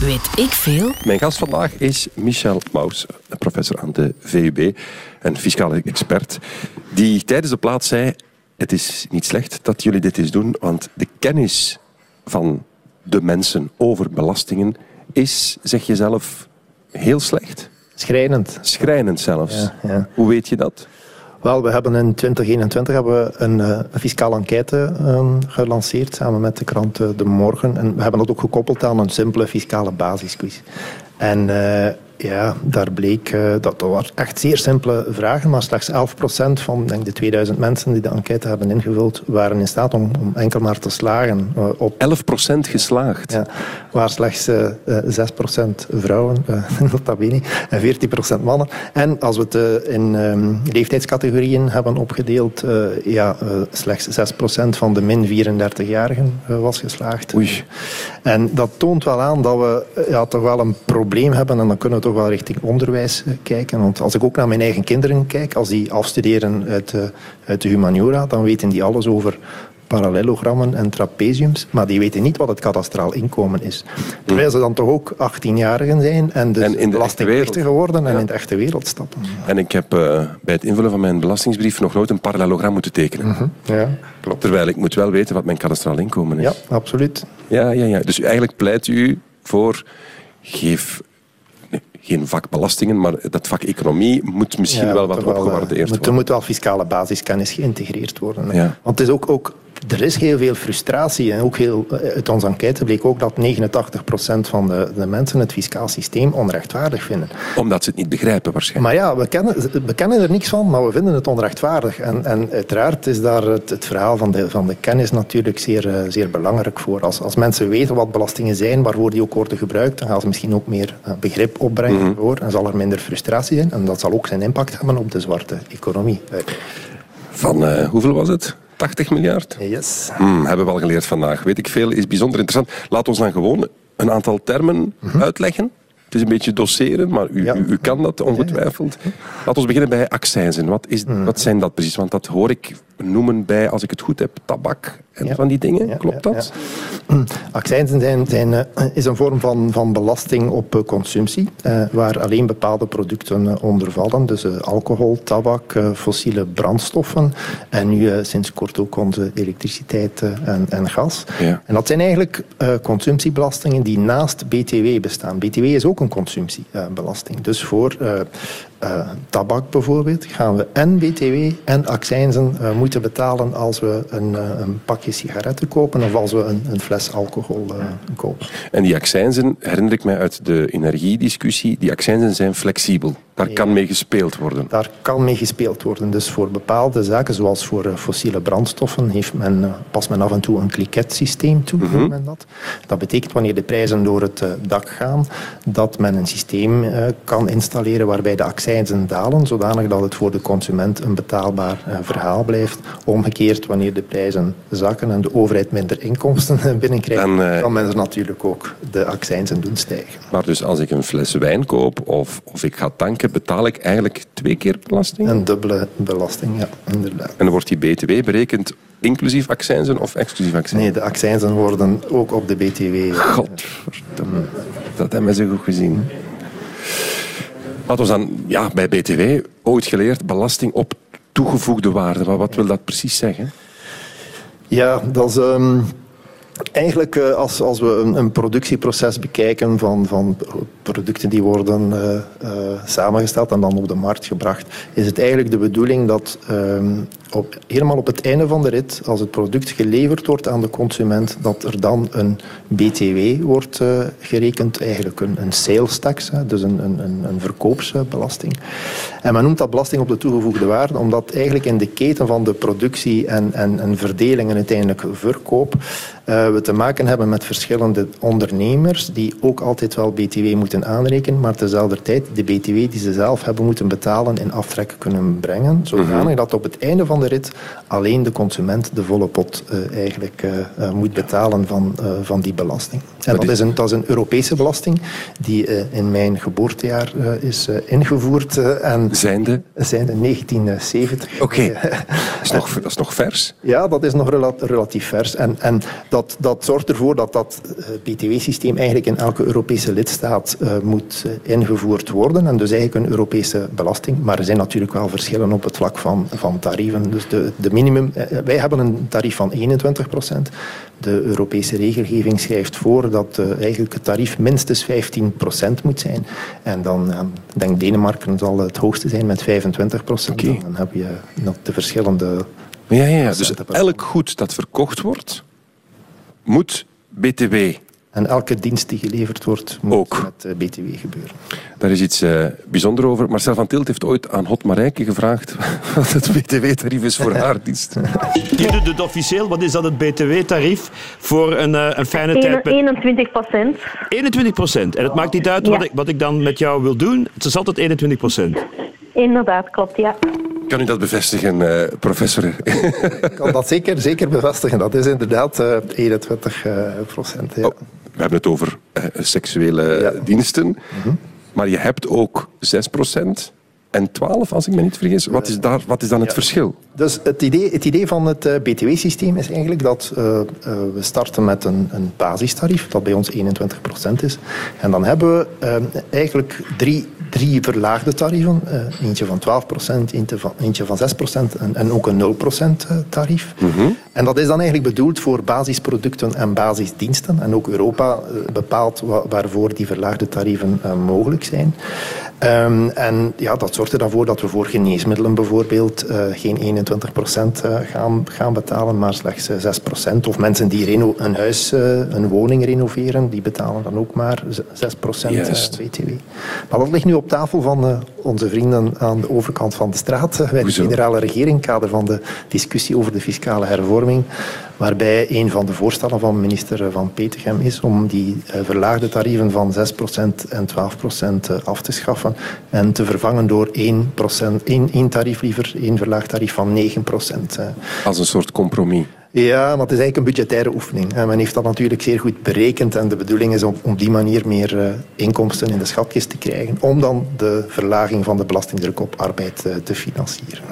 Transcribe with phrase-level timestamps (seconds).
[0.00, 0.90] Weet ik veel?
[1.04, 3.06] Mijn gast vandaag is Michel Maus,
[3.38, 4.76] professor aan de VUB
[5.20, 6.38] en fiscale expert,
[6.94, 8.14] die tijdens de plaats zei
[8.56, 11.78] het is niet slecht dat jullie dit eens doen, want de kennis
[12.24, 12.64] van
[13.06, 14.74] de mensen over belastingen
[15.12, 16.48] is, zeg je zelf,
[16.90, 17.70] heel slecht.
[17.94, 18.58] Schrijnend.
[18.60, 19.54] Schrijnend zelfs.
[19.54, 20.08] Ja, ja.
[20.14, 20.86] Hoe weet je dat?
[21.40, 26.40] Wel, we hebben in 2021 hebben we een, uh, een fiscale enquête uh, gelanceerd samen
[26.40, 27.76] met de krant uh, De Morgen.
[27.76, 30.60] En we hebben dat ook gekoppeld aan een simpele fiscale basisquiz.
[31.16, 35.90] En eh, ja, daar bleek uh, dat er waren echt zeer simpele vragen, maar slechts
[35.90, 35.94] 11%
[36.52, 40.32] van denk, de 2000 mensen die de enquête hebben ingevuld waren in staat om, om
[40.34, 41.52] enkel maar te slagen.
[41.58, 43.32] Uh, op 11% geslaagd?
[43.32, 43.46] Ja,
[43.92, 44.90] waar slechts uh, 6%
[45.90, 46.44] vrouwen,
[46.92, 47.80] nota bene, en
[48.38, 48.68] 14% mannen.
[48.92, 52.64] En als we het in um, leeftijdscategorieën hebben opgedeeld,
[53.04, 53.36] ja,
[53.70, 57.34] slechts 6% van de min 34-jarigen was geslaagd.
[57.34, 57.64] Oei.
[58.26, 61.76] En dat toont wel aan dat we ja, toch wel een probleem hebben en dan
[61.76, 63.80] kunnen we toch wel richting onderwijs eh, kijken.
[63.80, 67.10] Want als ik ook naar mijn eigen kinderen kijk, als die afstuderen uit, de,
[67.44, 69.38] uit de humaniora, dan weten die alles over
[69.86, 73.84] parallelogrammen en trapeziums, maar die weten niet wat het kadastraal inkomen is.
[74.24, 76.92] Terwijl ze dan toch ook 18-jarigen zijn en dus en
[77.52, 78.18] geworden en ja.
[78.18, 79.20] in de echte wereld stappen.
[79.46, 80.00] En ik heb uh,
[80.40, 83.26] bij het invullen van mijn belastingsbrief nog nooit een parallelogram moeten tekenen.
[83.26, 83.52] Mm -hmm.
[83.62, 83.88] ja,
[84.20, 84.40] klopt.
[84.40, 86.44] Terwijl ik moet wel weten wat mijn kadastraal inkomen is.
[86.44, 87.24] Ja, absoluut.
[87.46, 88.00] Ja, ja, ja.
[88.00, 89.84] Dus eigenlijk pleit u voor
[90.42, 91.00] geef
[92.06, 96.06] geen vak belastingen, maar dat vak economie moet misschien ja, wel wat opgewaardeerd worden.
[96.06, 98.54] Er moet wel fiscale basiskennis geïntegreerd worden.
[98.54, 98.78] Ja.
[98.82, 99.54] Want het is ook, ook
[99.88, 101.32] er is heel veel frustratie.
[101.32, 105.52] En ook heel, uit onze enquête bleek ook dat 89% van de, de mensen het
[105.52, 107.28] fiscaal systeem onrechtvaardig vinden.
[107.56, 108.94] Omdat ze het niet begrijpen waarschijnlijk.
[108.94, 109.54] Maar ja, we kennen,
[109.86, 111.98] we kennen er niks van, maar we vinden het onrechtvaardig.
[111.98, 115.86] En, en uiteraard is daar het, het verhaal van de, van de kennis natuurlijk zeer,
[115.86, 117.00] uh, zeer belangrijk voor.
[117.00, 120.26] Als, als mensen weten wat belastingen zijn, waarvoor die ook worden gebruikt, dan gaan ze
[120.26, 122.34] misschien ook meer uh, begrip opbrengen mm -hmm.
[122.36, 123.72] en zal er minder frustratie zijn.
[123.72, 126.20] En dat zal ook zijn impact hebben op de zwarte economie.
[127.30, 128.56] Van uh, hoeveel was het?
[128.76, 129.56] 80 miljard?
[129.60, 130.10] Yes.
[130.16, 131.42] Hmm, hebben we al geleerd vandaag.
[131.42, 132.86] Weet ik veel, is bijzonder interessant.
[132.88, 135.22] Laat ons dan gewoon een aantal termen mm -hmm.
[135.22, 135.70] uitleggen.
[136.04, 137.54] Het is een beetje doseren, maar u, ja.
[137.54, 138.96] u, u kan dat ongetwijfeld.
[139.46, 140.66] Laten we beginnen bij accijnzen.
[140.66, 141.24] Wat, is, mm.
[141.24, 141.96] wat zijn dat precies?
[141.96, 145.34] Want dat hoor ik noemen bij, als ik het goed heb, tabak en ja.
[145.34, 145.86] van die dingen.
[145.86, 146.52] Ja, Klopt dat?
[147.52, 148.60] Accijnzen zijn, zijn, uh,
[148.94, 153.92] is een vorm van, van belasting op uh, consumptie, uh, waar alleen bepaalde producten onder
[153.92, 154.26] vallen.
[154.26, 157.32] Dus alcohol, tabak, fossiele brandstoffen
[157.68, 161.24] en nu sinds kort ook onze elektriciteit en, en gas.
[161.40, 161.62] Ja.
[161.64, 162.44] En dat zijn eigenlijk
[162.82, 165.38] consumptiebelastingen die naast BTW bestaan.
[165.38, 167.40] BTW is ook een consumptiebelasting.
[167.40, 167.96] Dus voor
[168.82, 174.32] uh, tabak bijvoorbeeld, gaan we en BTW en accijnzen uh, moeten betalen als we een,
[174.32, 177.66] uh, een, pakje sigaretten kopen of als we een, een fles alcohol
[178.16, 178.46] kopen.
[178.70, 183.14] En die accijnzen, herinner ik mij uit de energiediscussie, die accijnzen zijn flexibel.
[183.36, 184.66] Daar kan mee gespeeld worden.
[184.68, 186.10] Daar kan mee gespeeld worden.
[186.10, 190.60] Dus voor bepaalde zaken, zoals voor fossiele brandstoffen, heeft men, past men af en toe
[190.60, 191.78] een kliketsysteem toe.
[191.78, 192.08] Mm -hmm.
[192.08, 192.46] men dat.
[192.86, 195.26] dat betekent wanneer de prijzen door het dak gaan,
[195.64, 196.84] dat men een systeem
[197.24, 202.44] kan installeren waarbij de accijnzen dalen, zodanig dat het voor de consument een betaalbaar verhaal
[202.44, 202.78] blijft.
[203.04, 207.88] Omgekeerd, wanneer de prijzen zakken en de overheid minder inkomsten binnenkrijgt, Dan, uh, kan men
[207.88, 210.20] er natuurlijk ook de accijnzen doen stijgen.
[210.30, 213.76] Maar dus als ik een fles wijn koop of, of ik ga tanken, betaal ik
[213.76, 215.28] eigenlijk twee keer belasting?
[215.28, 217.28] Een dubbele belasting, ja, inderdaad.
[217.28, 220.92] En dan wordt die BTW berekend inclusief accijnzen of exclusief accijnzen?
[220.92, 223.18] Nee, de accijnzen worden ook op de BTW.
[223.18, 224.42] Godverdomme.
[224.96, 226.04] Dat hebben ze goed gezien.
[227.86, 230.94] Laten we dan ja, bij BTW ooit geleerd belasting op
[231.32, 232.24] toegevoegde waarde.
[232.24, 233.52] Maar wat wil dat precies zeggen?
[234.68, 235.36] Ja, dat is.
[235.36, 235.84] Um,
[236.72, 240.36] eigenlijk uh, als, als we een, een, productieproces bekijken van, van
[240.92, 242.12] producten die worden uh,
[242.42, 242.50] uh,
[242.84, 247.58] samengesteld en dan op de markt gebracht, is het eigenlijk de bedoeling dat um, op,
[247.66, 251.36] helemaal op het einde van de rit, als het product geleverd wordt aan de consument,
[251.40, 252.38] dat er dan een
[252.68, 258.56] BTW wordt uh, gerekend, eigenlijk een, een sales tax, hè, dus een, een, een verkoopsbelasting.
[259.22, 262.44] En men noemt dat belasting op de toegevoegde waarde, omdat eigenlijk in de keten van
[262.44, 265.74] de productie en, en, en verdeling en uiteindelijk verkoop
[266.26, 271.54] we te maken hebben met verschillende ondernemers die ook altijd wel BTW moeten aanrekenen, maar
[271.54, 276.24] tezelfde tijd de BTW die ze zelf hebben moeten betalen in aftrek kunnen brengen, zodanig
[276.24, 276.36] -hmm.
[276.36, 277.50] dat op het einde van de rit
[277.86, 280.42] alleen de consument de volle pot uh, eigenlijk
[280.78, 283.02] uh, moet betalen van, van die belasting.
[283.24, 285.00] En dat is, een, dat is een Europese belasting
[285.40, 288.56] die in mijn geboortejaar is ingevoerd.
[288.80, 289.62] en zijnde?
[289.74, 291.40] Zijnde 1970.
[291.40, 291.68] Oké, okay.
[292.42, 293.54] dat, dat, is nog vers?
[293.60, 295.34] Ja, dat is nog rela relatief vers.
[295.34, 297.60] En, en dat, dat zorgt ervoor dat dat
[298.04, 302.46] BTW-systeem eigenlijk in elke Europese lidstaat moet ingevoerd worden.
[302.46, 304.22] En dus eigenlijk een Europese belasting.
[304.22, 307.10] Maar er zijn natuurlijk wel verschillen op het vlak van, van tarieven.
[307.10, 308.12] Dus de, de minimum,
[308.44, 310.50] wij hebben een tarief van 21 procent.
[310.98, 316.26] De Europese regelgeving schrijft voor dat uh, eigenlijk het tarief minstens 15 procent moet zijn.
[316.62, 317.20] En dan uh,
[317.54, 320.42] denk Denemarken zal het hoogste zijn met 25 procent.
[320.42, 320.60] Okay.
[320.60, 321.06] Dan heb je
[321.42, 322.44] nog de verschillende...
[322.86, 323.32] Ja, ja, ja.
[323.34, 325.42] dus elk goed dat verkocht wordt,
[326.42, 327.54] moet BTW
[328.16, 330.22] en elke dienst die geleverd wordt, moet Ook.
[330.22, 331.30] met uh, BTW gebeuren.
[331.78, 333.28] Daar is iets uh, bijzonders over.
[333.28, 335.56] Marcel van Tilt heeft ooit aan Hot Marijke gevraagd
[335.94, 337.94] wat het BTW-tarief is voor haar dienst.
[338.56, 339.48] Je doet het officieel.
[339.48, 342.64] Wat is dat het BTW-tarief voor een, uh, een fijne 1, tijd?
[342.64, 342.72] Met...
[342.72, 343.76] 21 procent.
[344.08, 344.96] 21 procent.
[344.96, 345.72] En het maakt niet uit ja.
[345.72, 347.28] wat, ik, wat ik dan met jou wil doen.
[347.34, 348.58] Het is altijd 21 procent.
[349.12, 350.16] Inderdaad, klopt, ja.
[350.68, 352.44] Kan u dat bevestigen, uh, professor?
[352.44, 354.78] Ik kan dat zeker, zeker bevestigen.
[354.78, 357.54] Dat is inderdaad uh, 21 uh, procent.
[357.54, 357.66] Ja.
[357.66, 357.72] Oh,
[358.16, 360.12] we hebben het over uh, seksuele ja.
[360.24, 360.76] diensten.
[361.02, 361.18] -hmm.
[361.52, 363.52] Maar je hebt ook 6 procent
[363.90, 365.26] en 12, als ik me niet vergis.
[365.26, 366.34] Wat is, daar, wat is dan het ja.
[366.34, 366.74] verschil?
[366.96, 370.46] Dus het idee, het idee van het eh, BTW-systeem is eigenlijk dat eh, eh,
[370.94, 373.40] we starten met een, een, basistarief, dat bij ons 21%
[374.22, 374.38] is.
[374.80, 375.46] En dan hebben we
[376.10, 378.62] eigenlijk drie, drie verlaagde tarieven.
[379.02, 379.40] eentje van
[380.10, 381.02] 12%, eentje van, eentje van 6%
[381.58, 382.36] en, en ook een
[382.76, 383.54] 0% tarief.
[383.58, 383.88] Mhm.
[384.12, 387.42] En dat is dan eigenlijk bedoeld voor basisproducten en basisdiensten.
[387.42, 388.18] En ook Europa
[388.52, 391.74] bepaalt waarvoor die verlaagde tarieven mogelijk zijn.
[392.38, 396.85] Ehm, en ja, dat zorgt er dan voor dat we voor geneesmiddelen bijvoorbeeld geen 21
[396.92, 399.72] 20% eh, gaan, gaan betalen, maar slechts eh,
[400.14, 400.16] 6%.
[400.28, 404.42] Of mensen die reno een huis, eh, een woning renoveren, die betalen dan ook maar
[404.72, 406.08] 6% BTW.
[406.70, 410.46] Maar dat ligt nu op tafel van onze vrienden aan de overkant van de straat.
[410.52, 414.24] bij de federale regering, in het kader van de discussie over de fiscale hervorming,
[414.76, 419.74] waarbij een van de voorstellen van minister Van Petegem is om die verlaagde tarieven van
[419.74, 419.78] 6%
[420.48, 420.66] en
[421.60, 422.36] 12% af te schaffen
[422.70, 423.70] en te vervangen door 1%,
[424.64, 427.60] één, één tarief liever, één verlaagd tarief van 9%.
[428.04, 429.04] Als een soort compromis.
[429.42, 431.12] Ja, maar het is eigenlijk een budgettaire oefening.
[431.14, 434.10] En men heeft dat natuurlijk zeer goed berekend en de bedoeling is om op die
[434.10, 438.44] manier meer uh, inkomsten in de schatkist te krijgen, om dan de verlaging van de
[438.44, 440.62] belastingdruk op arbeid uh, te financieren.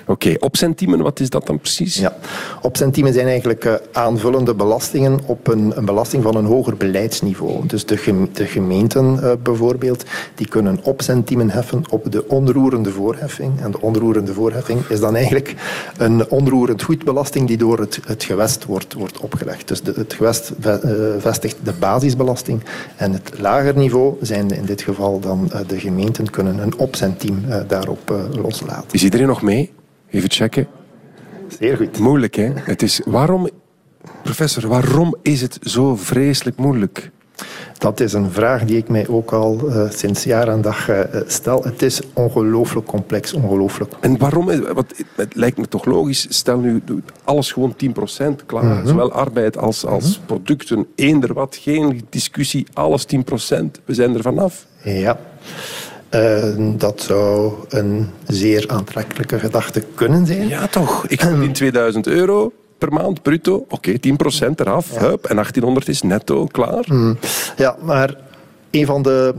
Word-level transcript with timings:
Oké, 0.00 0.10
okay, 0.10 0.36
opcentiemen, 0.40 1.02
wat 1.02 1.20
is 1.20 1.30
dat 1.30 1.46
dan 1.46 1.58
precies? 1.58 1.96
Ja, 1.96 2.16
opcentiemen 2.62 3.12
zijn 3.12 3.26
eigenlijk 3.26 3.64
uh, 3.64 3.74
aanvullende 3.92 4.54
belastingen 4.54 5.18
op 5.26 5.48
een, 5.48 5.72
een, 5.76 5.84
belasting 5.84 6.22
van 6.22 6.36
een 6.36 6.44
hoger 6.44 6.76
beleidsniveau. 6.76 7.66
Dus 7.66 7.86
de, 7.86 8.28
de 8.32 8.46
gemeenten 8.46 9.18
uh, 9.22 9.32
bijvoorbeeld, 9.42 10.04
die 10.34 10.48
kunnen 10.48 10.78
opcentiemen 10.82 11.50
heffen 11.50 11.82
op 11.90 12.12
de 12.12 12.28
onroerende 12.28 12.90
voorheffing. 12.90 13.60
En 13.60 13.70
de 13.70 13.80
onroerende 13.80 14.32
voorheffing 14.32 14.86
is 14.88 15.00
dan 15.00 15.16
eigenlijk 15.16 15.54
een 15.96 16.30
onroerend 16.30 16.82
goedbelasting 16.82 17.46
die 17.46 17.56
door 17.56 17.78
het, 17.78 18.00
het 18.06 18.24
gewest 18.24 18.64
wordt, 18.64 18.94
wordt 18.94 19.20
opgelegd. 19.20 19.68
Dus 19.68 19.82
de, 19.82 19.92
het 19.96 20.12
gewest 20.12 20.52
ve 20.60 21.14
uh, 21.16 21.22
vestigt 21.22 21.56
de 21.62 21.72
basisbelasting 21.72 22.62
en 22.96 23.12
het 23.12 23.32
lager 23.38 23.76
niveau 23.76 24.16
zijn 24.20 24.50
in 24.50 24.64
dit 24.64 24.82
geval 24.82 25.20
dan 25.20 25.50
de 25.66 25.80
gemeenten 25.80 26.30
kunnen 26.30 26.58
een 26.58 26.78
opcentiem 26.78 27.44
daarop 27.66 28.14
loslaten. 28.42 28.88
Is 28.90 29.04
iedereen 29.04 29.26
nog 29.26 29.42
mee? 29.42 29.72
Even 30.10 30.30
checken. 30.30 30.66
Zeer 31.58 31.76
goed. 31.76 31.98
Moeilijk, 31.98 32.34
hè? 32.34 32.52
Het 32.54 32.82
is, 32.82 33.00
waarom, 33.04 33.48
professor, 34.22 34.68
waarom 34.68 35.14
is 35.22 35.40
het 35.40 35.58
zo 35.62 35.96
vreselijk 35.96 36.56
moeilijk? 36.56 37.10
Dat 37.78 38.00
is 38.00 38.12
een 38.12 38.30
vraag 38.30 38.64
die 38.64 38.76
ik 38.76 38.88
mij 38.88 39.08
ook 39.08 39.32
al 39.32 39.60
uh, 39.64 39.90
sinds 39.90 40.24
jaar 40.24 40.48
en 40.48 40.60
dag 40.60 40.88
uh, 40.90 41.00
stel. 41.26 41.62
Het 41.64 41.82
is 41.82 42.00
ongelooflijk 42.12 42.86
complex, 42.86 43.32
ongelooflijk. 43.32 43.92
En 44.00 44.18
waarom? 44.18 44.46
Wat, 44.74 44.94
het 45.16 45.34
lijkt 45.34 45.58
me 45.58 45.68
toch 45.68 45.84
logisch. 45.84 46.26
Stel 46.28 46.58
nu 46.58 46.82
alles 47.24 47.52
gewoon 47.52 47.74
10% 47.84 48.46
klaar. 48.46 48.64
Mm 48.64 48.70
-hmm. 48.70 48.86
Zowel 48.86 49.12
arbeid 49.12 49.58
als, 49.58 49.86
als 49.86 50.04
mm 50.04 50.12
-hmm. 50.12 50.26
producten. 50.26 50.86
Eender 50.94 51.32
wat, 51.34 51.56
geen 51.60 52.06
discussie, 52.08 52.66
alles 52.72 53.06
10%. 53.16 53.18
We 53.84 53.94
zijn 53.94 54.14
er 54.14 54.22
vanaf. 54.22 54.66
Ja. 54.82 55.18
Uh, 56.14 56.44
dat 56.58 57.00
zou 57.00 57.52
een 57.68 58.10
zeer 58.26 58.64
aantrekkelijke 58.68 59.38
gedachte 59.38 59.82
kunnen 59.94 60.26
zijn. 60.26 60.48
Ja, 60.48 60.66
toch? 60.66 61.06
Ik 61.06 61.20
verdien 61.20 61.52
2000 61.52 62.06
euro 62.06 62.52
per 62.78 62.92
maand 62.92 63.22
bruto. 63.22 63.66
Oké, 63.68 63.74
okay, 63.74 64.48
10% 64.48 64.54
eraf. 64.54 64.92
Ja. 64.92 65.00
Hup, 65.00 65.24
en 65.24 65.34
1800 65.34 65.88
is 65.88 66.02
netto, 66.02 66.46
klaar. 66.46 66.84
Mm. 66.86 67.18
Ja, 67.56 67.76
maar 67.82 68.14
een 68.70 68.86
van 68.86 69.02
de 69.02 69.34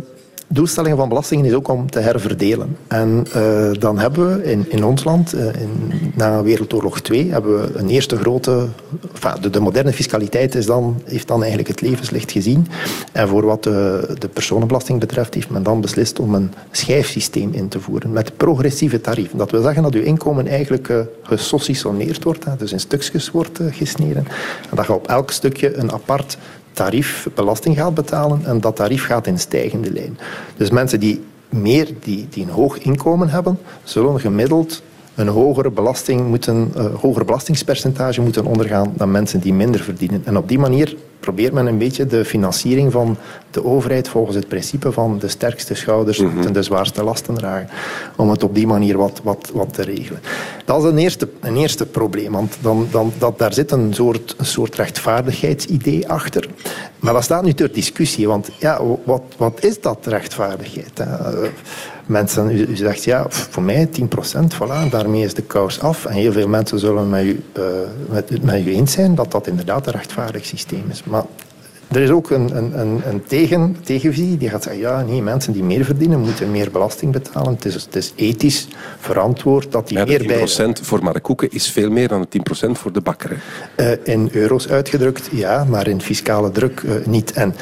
doelstellingen 0.54 0.98
van 0.98 1.10
belastingen 1.10 1.46
is 1.46 1.54
ook 1.54 1.68
om 1.68 1.90
te 1.90 2.00
herverdelen. 2.00 2.78
En 2.88 3.26
uh, 3.36 3.72
dan 3.80 4.00
hebben 4.00 4.38
we 4.38 4.44
in, 4.44 4.66
in 4.70 4.84
ons 4.84 5.04
land, 5.04 5.36
uh, 5.36 5.46
in, 5.46 5.92
na 6.16 6.44
Wereldoorlog 6.44 7.02
2, 7.02 7.32
hebben 7.32 7.62
we 7.62 7.80
een 7.80 7.90
eerste 7.90 8.18
grote... 8.18 8.68
Enfin, 9.14 9.42
de, 9.42 9.50
de, 9.50 9.60
moderne 9.60 9.94
fiscaliteit 9.94 10.56
is 10.56 10.66
dan, 10.66 11.02
heeft 11.06 11.28
dan 11.28 11.40
eigenlijk 11.40 11.68
het 11.68 11.82
levenslicht 11.82 12.32
gezien. 12.32 12.68
En 13.12 13.28
voor 13.28 13.46
wat 13.46 13.64
de, 13.64 14.10
de 14.20 14.28
personenbelasting 14.28 15.00
betreft, 15.00 15.34
heeft 15.34 15.50
men 15.50 15.64
dan 15.64 15.82
beslist 15.82 16.20
om 16.20 16.36
een 16.36 16.54
schijfsysteem 16.72 17.54
in 17.54 17.68
te 17.68 17.80
voeren 17.80 18.12
met 18.12 18.38
progressieve 18.38 19.02
tarieven. 19.02 19.38
Dat 19.38 19.52
wil 19.52 19.62
zeggen 19.62 19.84
dat 19.84 19.94
uw 19.94 20.02
inkomen 20.02 20.48
eigenlijk 20.48 20.88
uh, 20.90 21.00
wordt, 22.24 22.46
dus 22.58 22.72
in 22.72 22.80
stukjes 22.80 23.32
wordt 23.32 23.60
gesneden. 23.72 24.28
En 24.70 24.76
dat 24.76 24.86
je 24.86 24.94
op 24.94 25.08
elk 25.08 25.32
stukje 25.32 25.76
een 25.78 25.92
apart 25.92 26.38
tarief 26.72 27.28
belasting 27.36 27.76
gaat 27.78 27.94
betalen 27.94 28.46
en 28.46 28.62
dat 28.62 28.76
tarief 28.76 29.06
gaat 29.06 29.28
in 29.28 29.40
stijgende 29.40 29.92
lijn. 29.92 30.18
Dus 30.58 30.70
mensen 30.70 31.00
die 31.00 31.24
meer, 31.50 31.88
die, 32.00 32.28
die 32.30 32.44
een 32.44 32.50
hoog 32.50 32.78
inkomen 32.78 33.30
hebben, 33.30 33.60
zullen 33.84 34.20
gemiddeld 34.20 34.82
een 35.16 35.28
hogere 35.28 35.72
belasting 35.72 36.28
moeten, 36.28 36.74
uh, 36.78 36.86
hoger 36.96 37.26
belastingspercentage 37.26 38.22
moeten 38.22 38.46
ondergaan 38.46 38.94
dan 38.96 39.12
mensen 39.12 39.40
die 39.40 39.54
minder 39.54 39.82
verdienen. 39.82 40.22
En 40.26 40.38
op 40.38 40.48
die 40.48 40.60
manier 40.60 40.96
probeert 41.22 41.54
men 41.54 41.66
een 41.66 41.78
beetje 41.78 42.06
de 42.06 42.26
financiering 42.26 42.92
van 42.92 43.18
de 43.52 43.66
overheid 43.66 44.10
volgens 44.10 44.36
het 44.36 44.48
principe 44.48 44.92
van 44.92 45.20
de 45.20 45.28
sterkste 45.28 45.76
schouders 45.76 46.20
mm 46.20 46.30
-hmm. 46.30 46.54
de 46.54 46.64
zwaarste 46.64 47.04
lasten 47.04 47.34
dragen. 47.34 47.70
Om 48.16 48.30
het 48.30 48.44
op 48.44 48.56
die 48.56 48.68
manier 48.68 48.98
wat, 48.98 49.22
wat, 49.24 49.52
wat 49.54 49.74
te 49.74 49.82
regelen. 49.82 50.22
Dat 50.66 50.84
is 50.84 50.90
een 50.90 50.98
eerste, 50.98 51.30
een 51.40 51.58
eerste 51.58 51.86
probleem, 51.86 52.32
want 52.32 52.58
dan, 52.62 52.88
dan, 52.92 53.14
dat, 53.18 53.40
daar 53.40 53.54
zit 53.54 53.72
een 53.72 53.94
soort, 53.94 54.36
een 54.38 54.46
soort 54.46 54.76
rechtvaardigheidsidee 54.76 56.10
achter. 56.10 56.48
Maar 57.00 57.14
dat 57.14 57.24
staat 57.24 57.44
nu 57.44 57.54
ter 57.54 57.72
discussie, 57.72 58.28
want 58.28 58.50
ja, 58.60 58.82
wat, 59.04 59.22
wat 59.38 59.64
is 59.64 59.82
dat 59.82 60.06
rechtvaardigheid? 60.06 60.98
Hè? 60.98 61.50
Mensen, 62.06 62.52
u, 62.52 62.66
u 62.66 62.76
zegt 62.76 63.04
ja, 63.04 63.26
voor 63.30 63.64
mij 63.64 63.86
10 63.86 64.08
procent, 64.08 64.56
voilà, 64.56 64.90
daarmee 64.90 65.24
is 65.24 65.34
de 65.34 65.42
kous 65.42 65.80
af. 65.80 66.06
En 66.06 66.14
heel 66.14 66.32
veel 66.32 66.48
mensen 66.48 66.80
zullen 66.80 67.10
met 67.10 67.24
u, 67.24 67.44
uh, 67.58 67.64
met, 68.10 68.44
met 68.44 68.66
u 68.66 68.74
eens 68.74 68.92
zijn 68.92 69.16
dat 69.16 69.32
dat 69.32 69.48
inderdaad 69.48 69.88
een 69.88 69.94
rechtvaardig 69.94 70.46
systeem 70.46 70.84
is. 70.90 71.04
Maar 71.12 71.26
er 71.88 72.02
is 72.02 72.10
ook 72.10 72.30
een, 72.30 72.58
een, 72.58 73.02
een 73.08 73.24
tegen, 73.28 73.76
tegenvisie 73.84 74.38
die 74.38 74.50
gaat 74.50 74.64
zeggen, 74.64 74.82
ja, 74.82 75.02
nee, 75.02 75.22
mensen 75.22 75.54
die 75.54 75.64
meer 75.64 75.86
verdienen 75.86 76.20
moeten 76.20 76.52
meer 76.52 76.72
belasting 76.72 77.12
betalen. 77.12 77.54
Het 77.54 77.66
is, 77.66 77.74
het 77.74 77.96
is 77.96 78.14
ethisch 78.16 78.68
verantwoord 79.00 79.72
dat 79.72 79.88
die 79.88 79.98
ja, 79.98 80.06
meer 80.06 80.26
bij... 80.28 80.70
10% 80.70 80.82
voor 80.82 81.04
Markoeken 81.04 81.52
is 81.52 81.72
veel 81.72 81.90
meer 81.90 82.08
dan 82.08 82.26
de 82.30 82.40
10% 82.68 82.72
voor 82.72 82.92
de 82.92 83.02
bakker. 83.02 83.44
Uh, 83.78 83.92
in 84.04 84.30
euro's 84.32 84.68
uitgedrukt, 84.68 85.30
ja, 85.32 85.64
maar 85.64 85.88
in 85.88 86.02
fiscale 86.02 86.52
druk 86.52 86.82
uh, 86.82 87.06
niet. 87.06 87.32
En 87.32 87.56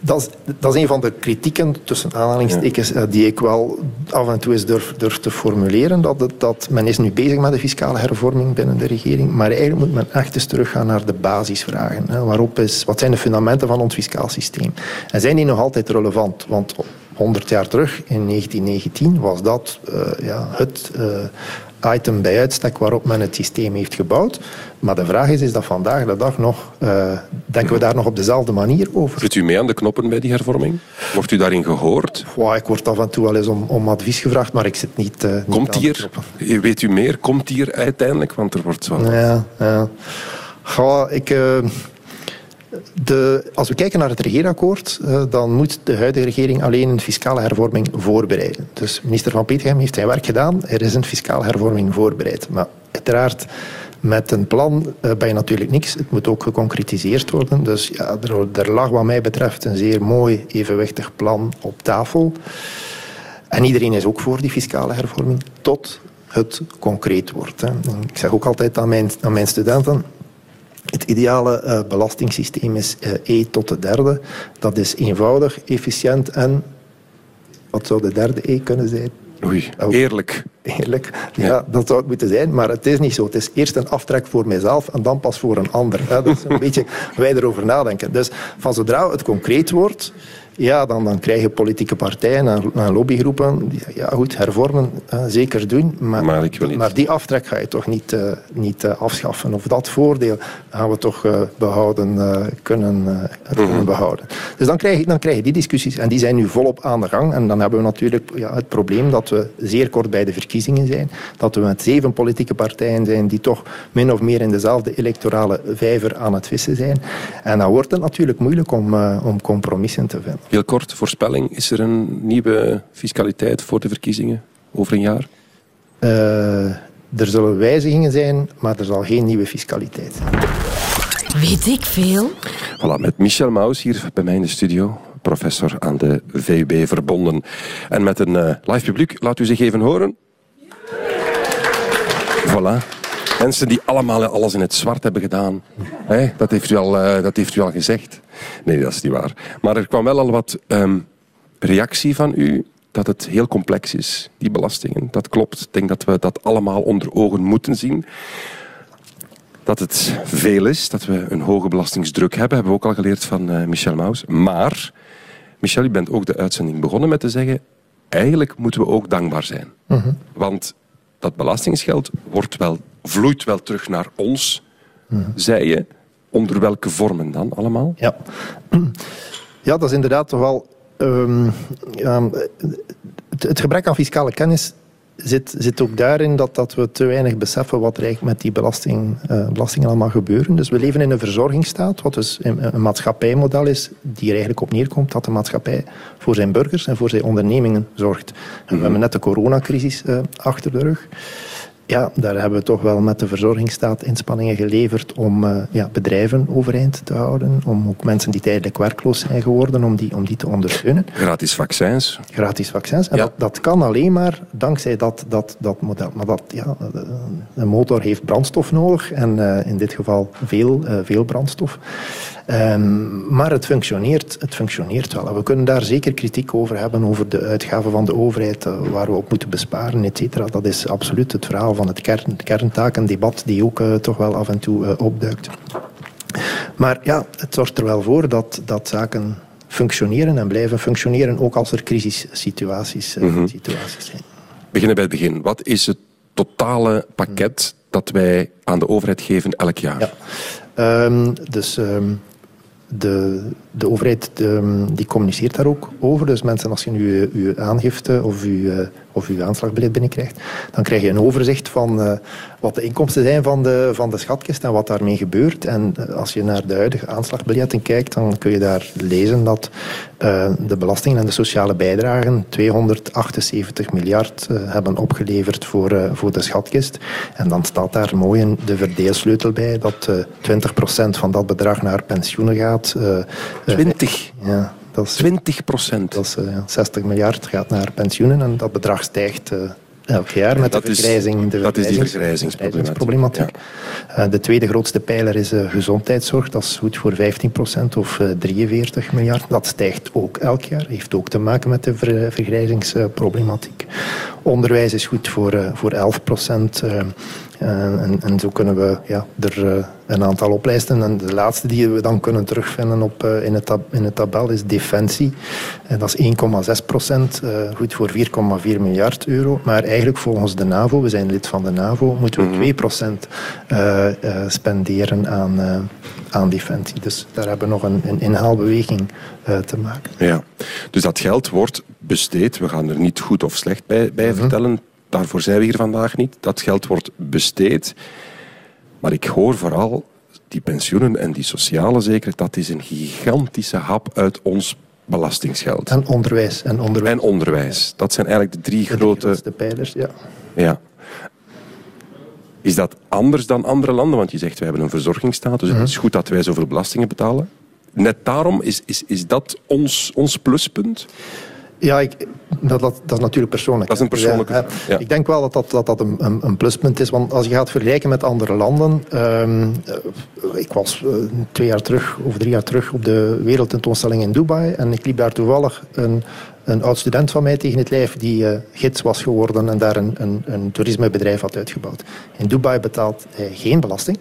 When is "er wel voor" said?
237.78-238.28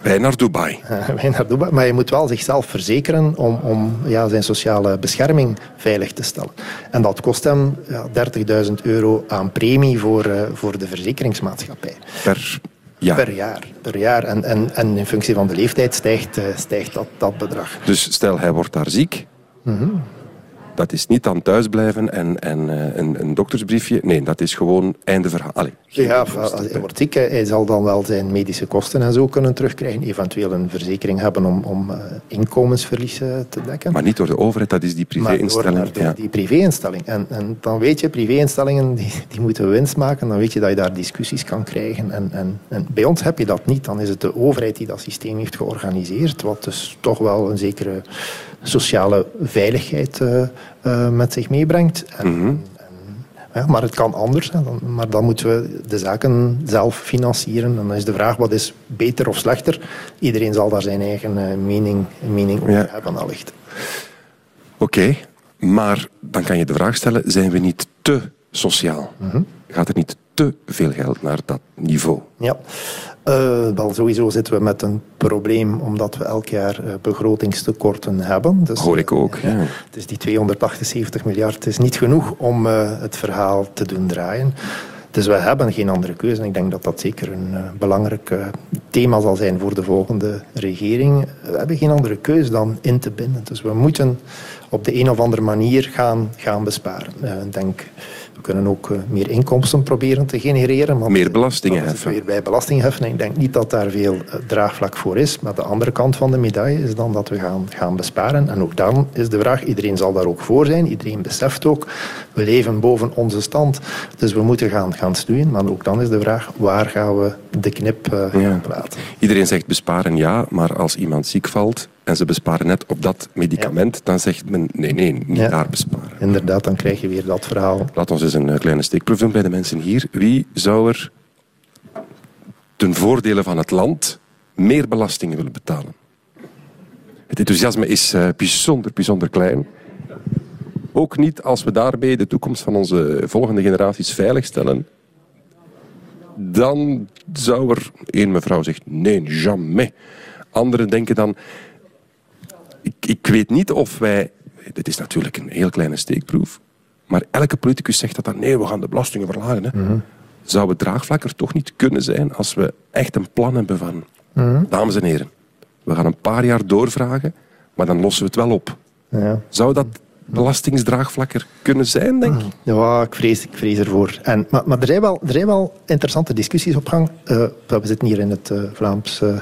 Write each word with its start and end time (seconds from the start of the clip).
Wij 0.00 0.18
naar 0.18 0.36
Dubai. 0.36 0.78
wij 1.20 1.28
naar 1.28 1.46
Dubai. 1.46 1.72
Maar 1.72 1.86
je 1.86 1.92
moet 1.92 2.10
wel 2.10 2.28
zichzelf 2.28 2.66
verzekeren 2.66 3.36
om, 3.36 3.58
om 3.62 3.96
ja, 4.04 4.28
zijn 4.28 4.42
sociale 4.42 4.98
bescherming 4.98 5.58
veilig 5.76 6.12
te 6.12 6.22
stellen. 6.22 6.50
En 6.90 7.02
dat 7.02 7.20
kost 7.20 7.44
hem 7.44 7.76
ja, 7.88 8.06
30.000 8.66 8.72
euro 8.82 9.24
aan 9.28 9.52
premie 9.52 9.98
voor, 9.98 10.26
uh, 10.26 10.42
voor 10.52 10.78
de 10.78 10.86
verzekeringsmaatschappij. 10.86 11.96
Per 12.24 12.60
jaar? 12.98 13.16
Per 13.16 13.32
jaar. 13.32 13.66
Per 13.82 13.96
jaar. 13.96 14.24
En, 14.24 14.44
en, 14.44 14.74
en 14.74 14.96
in 14.96 15.06
functie 15.06 15.34
van 15.34 15.46
de 15.46 15.54
leeftijd 15.54 15.94
stijgt, 15.94 16.40
stijgt 16.56 16.94
dat, 16.94 17.06
dat 17.16 17.38
bedrag. 17.38 17.78
Dus 17.84 18.12
stel 18.12 18.38
hij 18.38 18.52
wordt 18.52 18.72
daar 18.72 18.90
ziek... 18.90 19.26
Mm 19.62 19.78
-hmm 19.78 20.02
dat 20.74 20.92
is 20.92 21.06
niet 21.06 21.22
dan 21.22 21.42
thuisblijven 21.42 22.12
en, 22.12 22.38
en 22.38 22.68
uh, 22.68 22.96
een, 22.96 23.20
een, 23.20 23.34
doktersbriefje. 23.34 24.00
Nee, 24.02 24.22
dat 24.22 24.40
is 24.40 24.54
gewoon 24.54 24.94
einde 25.04 25.28
verhaal. 25.28 25.50
Allee, 25.54 25.72
ja, 25.86 26.24
wordt 26.80 26.98
ziek, 26.98 27.14
hij 27.14 27.44
zal 27.44 27.64
dan 27.64 27.82
wel 27.82 28.04
zijn 28.04 28.32
medische 28.32 28.66
kosten 28.66 29.02
en 29.02 29.12
zo 29.12 29.26
kunnen 29.26 29.54
terugkrijgen. 29.54 30.02
Eventueel 30.02 30.52
een 30.52 30.70
verzekering 30.70 31.20
hebben 31.20 31.44
om, 31.44 31.62
om 31.64 31.90
uh, 31.90 31.96
inkomensverlies 32.26 33.20
uh, 33.20 33.28
te 33.48 33.60
dekken. 33.60 33.92
Maar 33.92 34.02
niet 34.02 34.16
door 34.16 34.26
de 34.26 34.38
overheid, 34.38 34.70
dat 34.70 34.82
is 34.82 34.94
die 34.94 35.04
privéinstelling. 35.04 35.74
Maar 35.74 35.92
door, 35.92 36.02
ja. 36.02 36.12
die 36.12 36.28
privéinstelling. 36.28 37.06
En, 37.06 37.26
en 37.28 37.58
dan 37.60 37.78
weet 37.78 38.00
je, 38.00 38.08
privéinstellingen 38.08 38.94
die, 39.00 39.12
die 39.28 39.40
moeten 39.40 39.70
winst 39.70 39.96
maken. 39.96 40.28
Dan 40.28 40.38
weet 40.38 40.52
je 40.52 40.60
dat 40.60 40.68
je 40.68 40.76
daar 40.76 40.94
discussies 40.94 41.44
kan 41.44 41.64
krijgen. 41.64 42.10
En, 42.10 42.28
en, 42.32 42.60
en 42.68 42.86
bij 42.90 43.04
ons 43.04 43.22
heb 43.22 43.38
je 43.38 43.46
dat 43.46 43.66
niet. 43.66 43.84
Dan 43.84 44.00
is 44.00 44.08
het 44.08 44.20
de 44.20 44.36
overheid 44.36 44.76
die 44.76 44.86
dat 44.86 45.00
systeem 45.00 45.38
heeft 45.38 45.56
georganiseerd. 45.56 46.42
Wat 46.42 46.64
dus 46.64 46.96
toch 47.00 47.18
wel 47.18 47.50
een 47.50 47.58
zekere 47.58 48.02
sociale 48.62 49.26
veiligheid 49.42 50.20
uh, 50.20 50.42
uh, 50.86 51.08
met 51.08 51.32
zich 51.32 51.50
meebrengt. 51.50 52.04
En, 52.16 52.26
mm 52.26 52.40
-hmm. 52.40 52.62
en, 52.76 53.60
ja, 53.60 53.66
maar 53.66 53.82
het 53.82 53.94
kan 53.94 54.14
anders. 54.14 54.52
Hè. 54.52 54.62
Dan, 54.62 54.80
maar 54.86 55.10
dan 55.10 55.24
moeten 55.24 55.46
we 55.48 55.80
de 55.86 55.98
zaken 55.98 56.60
zelf 56.64 56.98
financieren. 56.98 57.70
En 57.70 57.76
dan 57.76 57.94
is 57.94 58.04
de 58.04 58.12
vraag, 58.12 58.36
wat 58.36 58.52
is 58.52 58.74
beter 58.86 59.28
of 59.28 59.36
slechter? 59.36 59.80
Iedereen 60.18 60.52
zal 60.52 60.68
daar 60.68 60.82
zijn 60.82 61.00
eigen 61.00 61.38
uh, 61.38 61.54
mening, 61.54 62.04
mening 62.34 62.60
over 62.60 62.72
ja. 62.72 62.86
hebben, 62.90 63.16
allicht. 63.16 63.52
Oké, 64.78 64.98
okay, 64.98 65.18
maar 65.58 66.08
dan 66.20 66.42
kan 66.42 66.58
je 66.58 66.64
de 66.64 66.72
vraag 66.72 66.96
stellen, 66.96 67.22
zijn 67.24 67.50
we 67.50 67.58
niet 67.58 67.86
te 68.02 68.20
sociaal? 68.50 69.12
Mm 69.16 69.30
-hmm. 69.30 69.46
Gaat 69.68 69.88
er 69.88 69.94
niet 69.94 70.16
te 70.34 70.54
veel 70.66 70.92
geld 70.92 71.22
naar 71.22 71.38
dat 71.44 71.60
niveau? 71.74 72.20
Ja. 72.36 72.56
Uh, 73.24 73.68
wel, 73.74 73.94
sowieso 73.94 74.30
zitten 74.30 74.54
we 74.54 74.60
met 74.60 74.82
een 74.82 75.02
probleem 75.16 75.80
omdat 75.80 76.16
we 76.16 76.24
elk 76.24 76.48
jaar 76.48 76.80
uh, 76.84 76.92
begrotingstekorten 77.00 78.20
hebben. 78.20 78.64
Dus, 78.64 78.80
Hoor 78.80 78.98
ik 78.98 79.12
ook. 79.12 79.36
Uh, 79.36 79.42
ja. 79.42 79.66
Dus 79.90 80.06
die 80.06 80.16
278 80.16 81.24
miljard 81.24 81.66
is 81.66 81.78
niet 81.78 81.96
genoeg 81.96 82.34
om 82.36 82.66
het 82.66 83.16
verhaal 83.16 83.66
te 83.72 83.84
doen 83.84 84.06
draaien. 84.06 84.54
Dus 85.10 85.26
we 85.26 85.32
hebben 85.32 85.72
geen 85.72 85.88
andere 85.88 86.14
keuze. 86.14 86.40
En 86.40 86.46
ik 86.46 86.54
denk 86.54 86.70
dat 86.70 86.82
dat 86.82 87.00
zeker 87.00 87.32
een 87.32 87.54
belangrijk 87.78 88.32
thema 88.90 89.20
zal 89.20 89.36
zijn 89.36 89.58
voor 89.58 89.74
de 89.74 89.82
volgende 89.82 90.42
regering. 90.54 91.26
We 91.42 91.58
hebben 91.58 91.76
geen 91.76 91.90
andere 91.90 92.16
keuze 92.16 92.50
dan 92.50 92.78
in 92.80 92.98
te 92.98 93.10
binden. 93.10 93.44
Dus 93.44 93.62
we 93.62 93.74
moeten 93.74 94.18
op 94.68 94.84
de 94.84 94.94
een 94.94 95.10
of 95.10 95.20
andere 95.20 95.42
manier 95.42 95.82
gaan, 95.82 96.30
gaan 96.36 96.64
besparen. 96.64 97.12
denk... 97.50 97.84
We 98.40 98.46
kunnen 98.46 98.66
ook 98.66 98.90
meer 99.08 99.30
inkomsten 99.30 99.82
proberen 99.82 100.26
te 100.26 100.40
genereren. 100.40 100.98
Maar 100.98 101.10
meer 101.10 101.30
belastingen 101.30 101.84
heffen. 101.84 102.10
Weer 102.10 102.24
bij 102.24 102.42
belasting 102.42 102.80
heffen. 102.80 103.06
Ik 103.06 103.18
denk 103.18 103.36
niet 103.36 103.52
dat 103.52 103.70
daar 103.70 103.90
veel 103.90 104.16
draagvlak 104.46 104.96
voor 104.96 105.18
is. 105.18 105.40
Maar 105.40 105.54
de 105.54 105.62
andere 105.62 105.90
kant 105.90 106.16
van 106.16 106.30
de 106.30 106.38
medaille 106.38 106.82
is 106.82 106.94
dan 106.94 107.12
dat 107.12 107.28
we 107.28 107.38
gaan, 107.38 107.66
gaan 107.68 107.96
besparen. 107.96 108.48
En 108.48 108.62
ook 108.62 108.76
dan 108.76 109.08
is 109.12 109.28
de 109.28 109.38
vraag, 109.38 109.64
iedereen 109.64 109.96
zal 109.96 110.12
daar 110.12 110.26
ook 110.26 110.40
voor 110.40 110.66
zijn. 110.66 110.86
Iedereen 110.86 111.22
beseft 111.22 111.66
ook, 111.66 111.86
we 112.32 112.44
leven 112.44 112.80
boven 112.80 113.12
onze 113.14 113.40
stand. 113.40 113.80
Dus 114.16 114.32
we 114.32 114.42
moeten 114.42 114.70
gaan, 114.70 114.94
gaan 114.94 115.14
stoeien. 115.14 115.50
Maar 115.50 115.68
ook 115.68 115.84
dan 115.84 116.02
is 116.02 116.08
de 116.08 116.20
vraag, 116.20 116.50
waar 116.56 116.86
gaan 116.86 117.18
we 117.18 117.32
de 117.60 117.70
knip 117.70 118.12
uh, 118.12 118.42
ja. 118.42 118.60
plaatsen? 118.62 119.00
Iedereen 119.18 119.46
zegt 119.46 119.66
besparen 119.66 120.16
ja, 120.16 120.44
maar 120.48 120.76
als 120.76 120.96
iemand 120.96 121.26
ziek 121.26 121.48
valt 121.48 121.88
en 122.04 122.16
ze 122.16 122.24
besparen 122.24 122.66
net 122.66 122.84
op 122.86 123.02
dat 123.02 123.28
medicament, 123.32 123.94
ja. 123.94 124.00
dan 124.04 124.18
zegt 124.20 124.50
men 124.50 124.68
nee, 124.72 124.92
nee, 124.92 125.12
niet 125.12 125.36
ja. 125.36 125.48
daar 125.48 125.66
besparen. 125.70 126.09
Inderdaad, 126.20 126.64
dan 126.64 126.76
krijg 126.76 127.00
je 127.00 127.08
weer 127.08 127.24
dat 127.24 127.46
verhaal. 127.46 127.86
Laat 127.94 128.10
ons 128.10 128.22
eens 128.22 128.32
een 128.32 128.58
kleine 128.58 128.82
steekproef 128.82 129.18
doen 129.18 129.32
bij 129.32 129.42
de 129.42 129.50
mensen 129.50 129.78
hier. 129.78 130.06
Wie 130.10 130.46
zou 130.52 130.88
er 130.88 131.10
ten 132.76 132.94
voordele 132.94 133.42
van 133.42 133.56
het 133.56 133.70
land 133.70 134.20
meer 134.54 134.88
belastingen 134.88 135.36
willen 135.36 135.52
betalen? 135.52 135.94
Het 137.26 137.38
enthousiasme 137.38 137.86
is 137.86 138.14
uh, 138.14 138.28
bijzonder, 138.36 138.92
bijzonder 138.92 139.30
klein. 139.30 139.66
Ook 140.92 141.16
niet 141.16 141.42
als 141.42 141.64
we 141.64 141.72
daarbij 141.72 142.16
de 142.16 142.26
toekomst 142.26 142.62
van 142.62 142.76
onze 142.76 143.22
volgende 143.24 143.62
generaties 143.62 144.12
veiligstellen. 144.12 144.86
Dan 146.36 147.08
zou 147.32 147.70
er 147.70 147.90
één 148.06 148.30
mevrouw 148.30 148.62
zegt, 148.62 148.82
nee, 148.84 149.22
jamais. 149.22 149.90
Anderen 150.50 150.88
denken 150.88 151.14
dan, 151.14 151.36
ik, 152.82 152.94
ik 153.06 153.26
weet 153.26 153.50
niet 153.50 153.72
of 153.72 153.98
wij... 153.98 154.30
Dit 154.72 154.88
is 154.88 154.98
natuurlijk 154.98 155.36
een 155.36 155.50
heel 155.50 155.70
kleine 155.70 155.96
steekproef. 155.96 156.60
Maar 157.06 157.22
elke 157.30 157.56
politicus 157.56 157.98
zegt 157.98 158.14
dat 158.14 158.24
dan, 158.24 158.38
nee, 158.38 158.58
we 158.58 158.66
gaan 158.66 158.80
de 158.80 158.88
belastingen 158.88 159.26
verlagen. 159.26 159.64
Hè. 159.64 159.70
Mm 159.72 159.86
-hmm. 159.86 160.02
Zou 160.42 160.68
het 160.68 160.78
draagvlak 160.78 161.24
er 161.24 161.34
toch 161.34 161.54
niet 161.54 161.72
kunnen 161.76 162.02
zijn 162.02 162.34
als 162.34 162.54
we 162.54 162.74
echt 162.90 163.16
een 163.16 163.32
plan 163.32 163.54
hebben 163.54 163.78
van... 163.78 163.94
Mm 163.94 164.04
-hmm. 164.32 164.66
Dames 164.68 164.96
en 164.96 165.04
heren, 165.04 165.30
we 165.82 165.94
gaan 165.94 166.06
een 166.06 166.20
paar 166.20 166.44
jaar 166.44 166.66
doorvragen, 166.66 167.34
maar 167.74 167.86
dan 167.86 168.00
lossen 168.00 168.22
we 168.22 168.26
het 168.26 168.36
wel 168.36 168.50
op. 168.50 168.76
Ja. 169.08 169.40
Zou 169.48 169.72
dat 169.72 169.86
belastingsdraagvlak 170.30 171.32
er 171.32 171.46
kunnen 171.62 171.86
zijn, 171.86 172.20
denk 172.20 172.40
ik? 172.40 172.46
Ja, 172.62 173.02
ik 173.02 173.14
vrees, 173.14 173.44
ik 173.44 173.56
vrees 173.56 173.78
ervoor. 173.78 174.18
En, 174.22 174.46
maar 174.50 174.62
maar 174.66 174.78
er, 174.78 174.86
zijn 174.86 175.00
wel, 175.00 175.20
er 175.26 175.32
zijn 175.32 175.46
wel 175.46 175.72
interessante 175.86 176.34
discussies 176.34 176.76
op 176.76 176.88
gang. 176.88 177.10
Uh, 177.24 177.36
we 177.66 177.80
zitten 177.82 178.08
hier 178.08 178.18
in 178.18 178.30
het 178.30 178.50
uh, 178.52 178.62
Vlaams, 178.72 179.20
uh, 179.20 179.40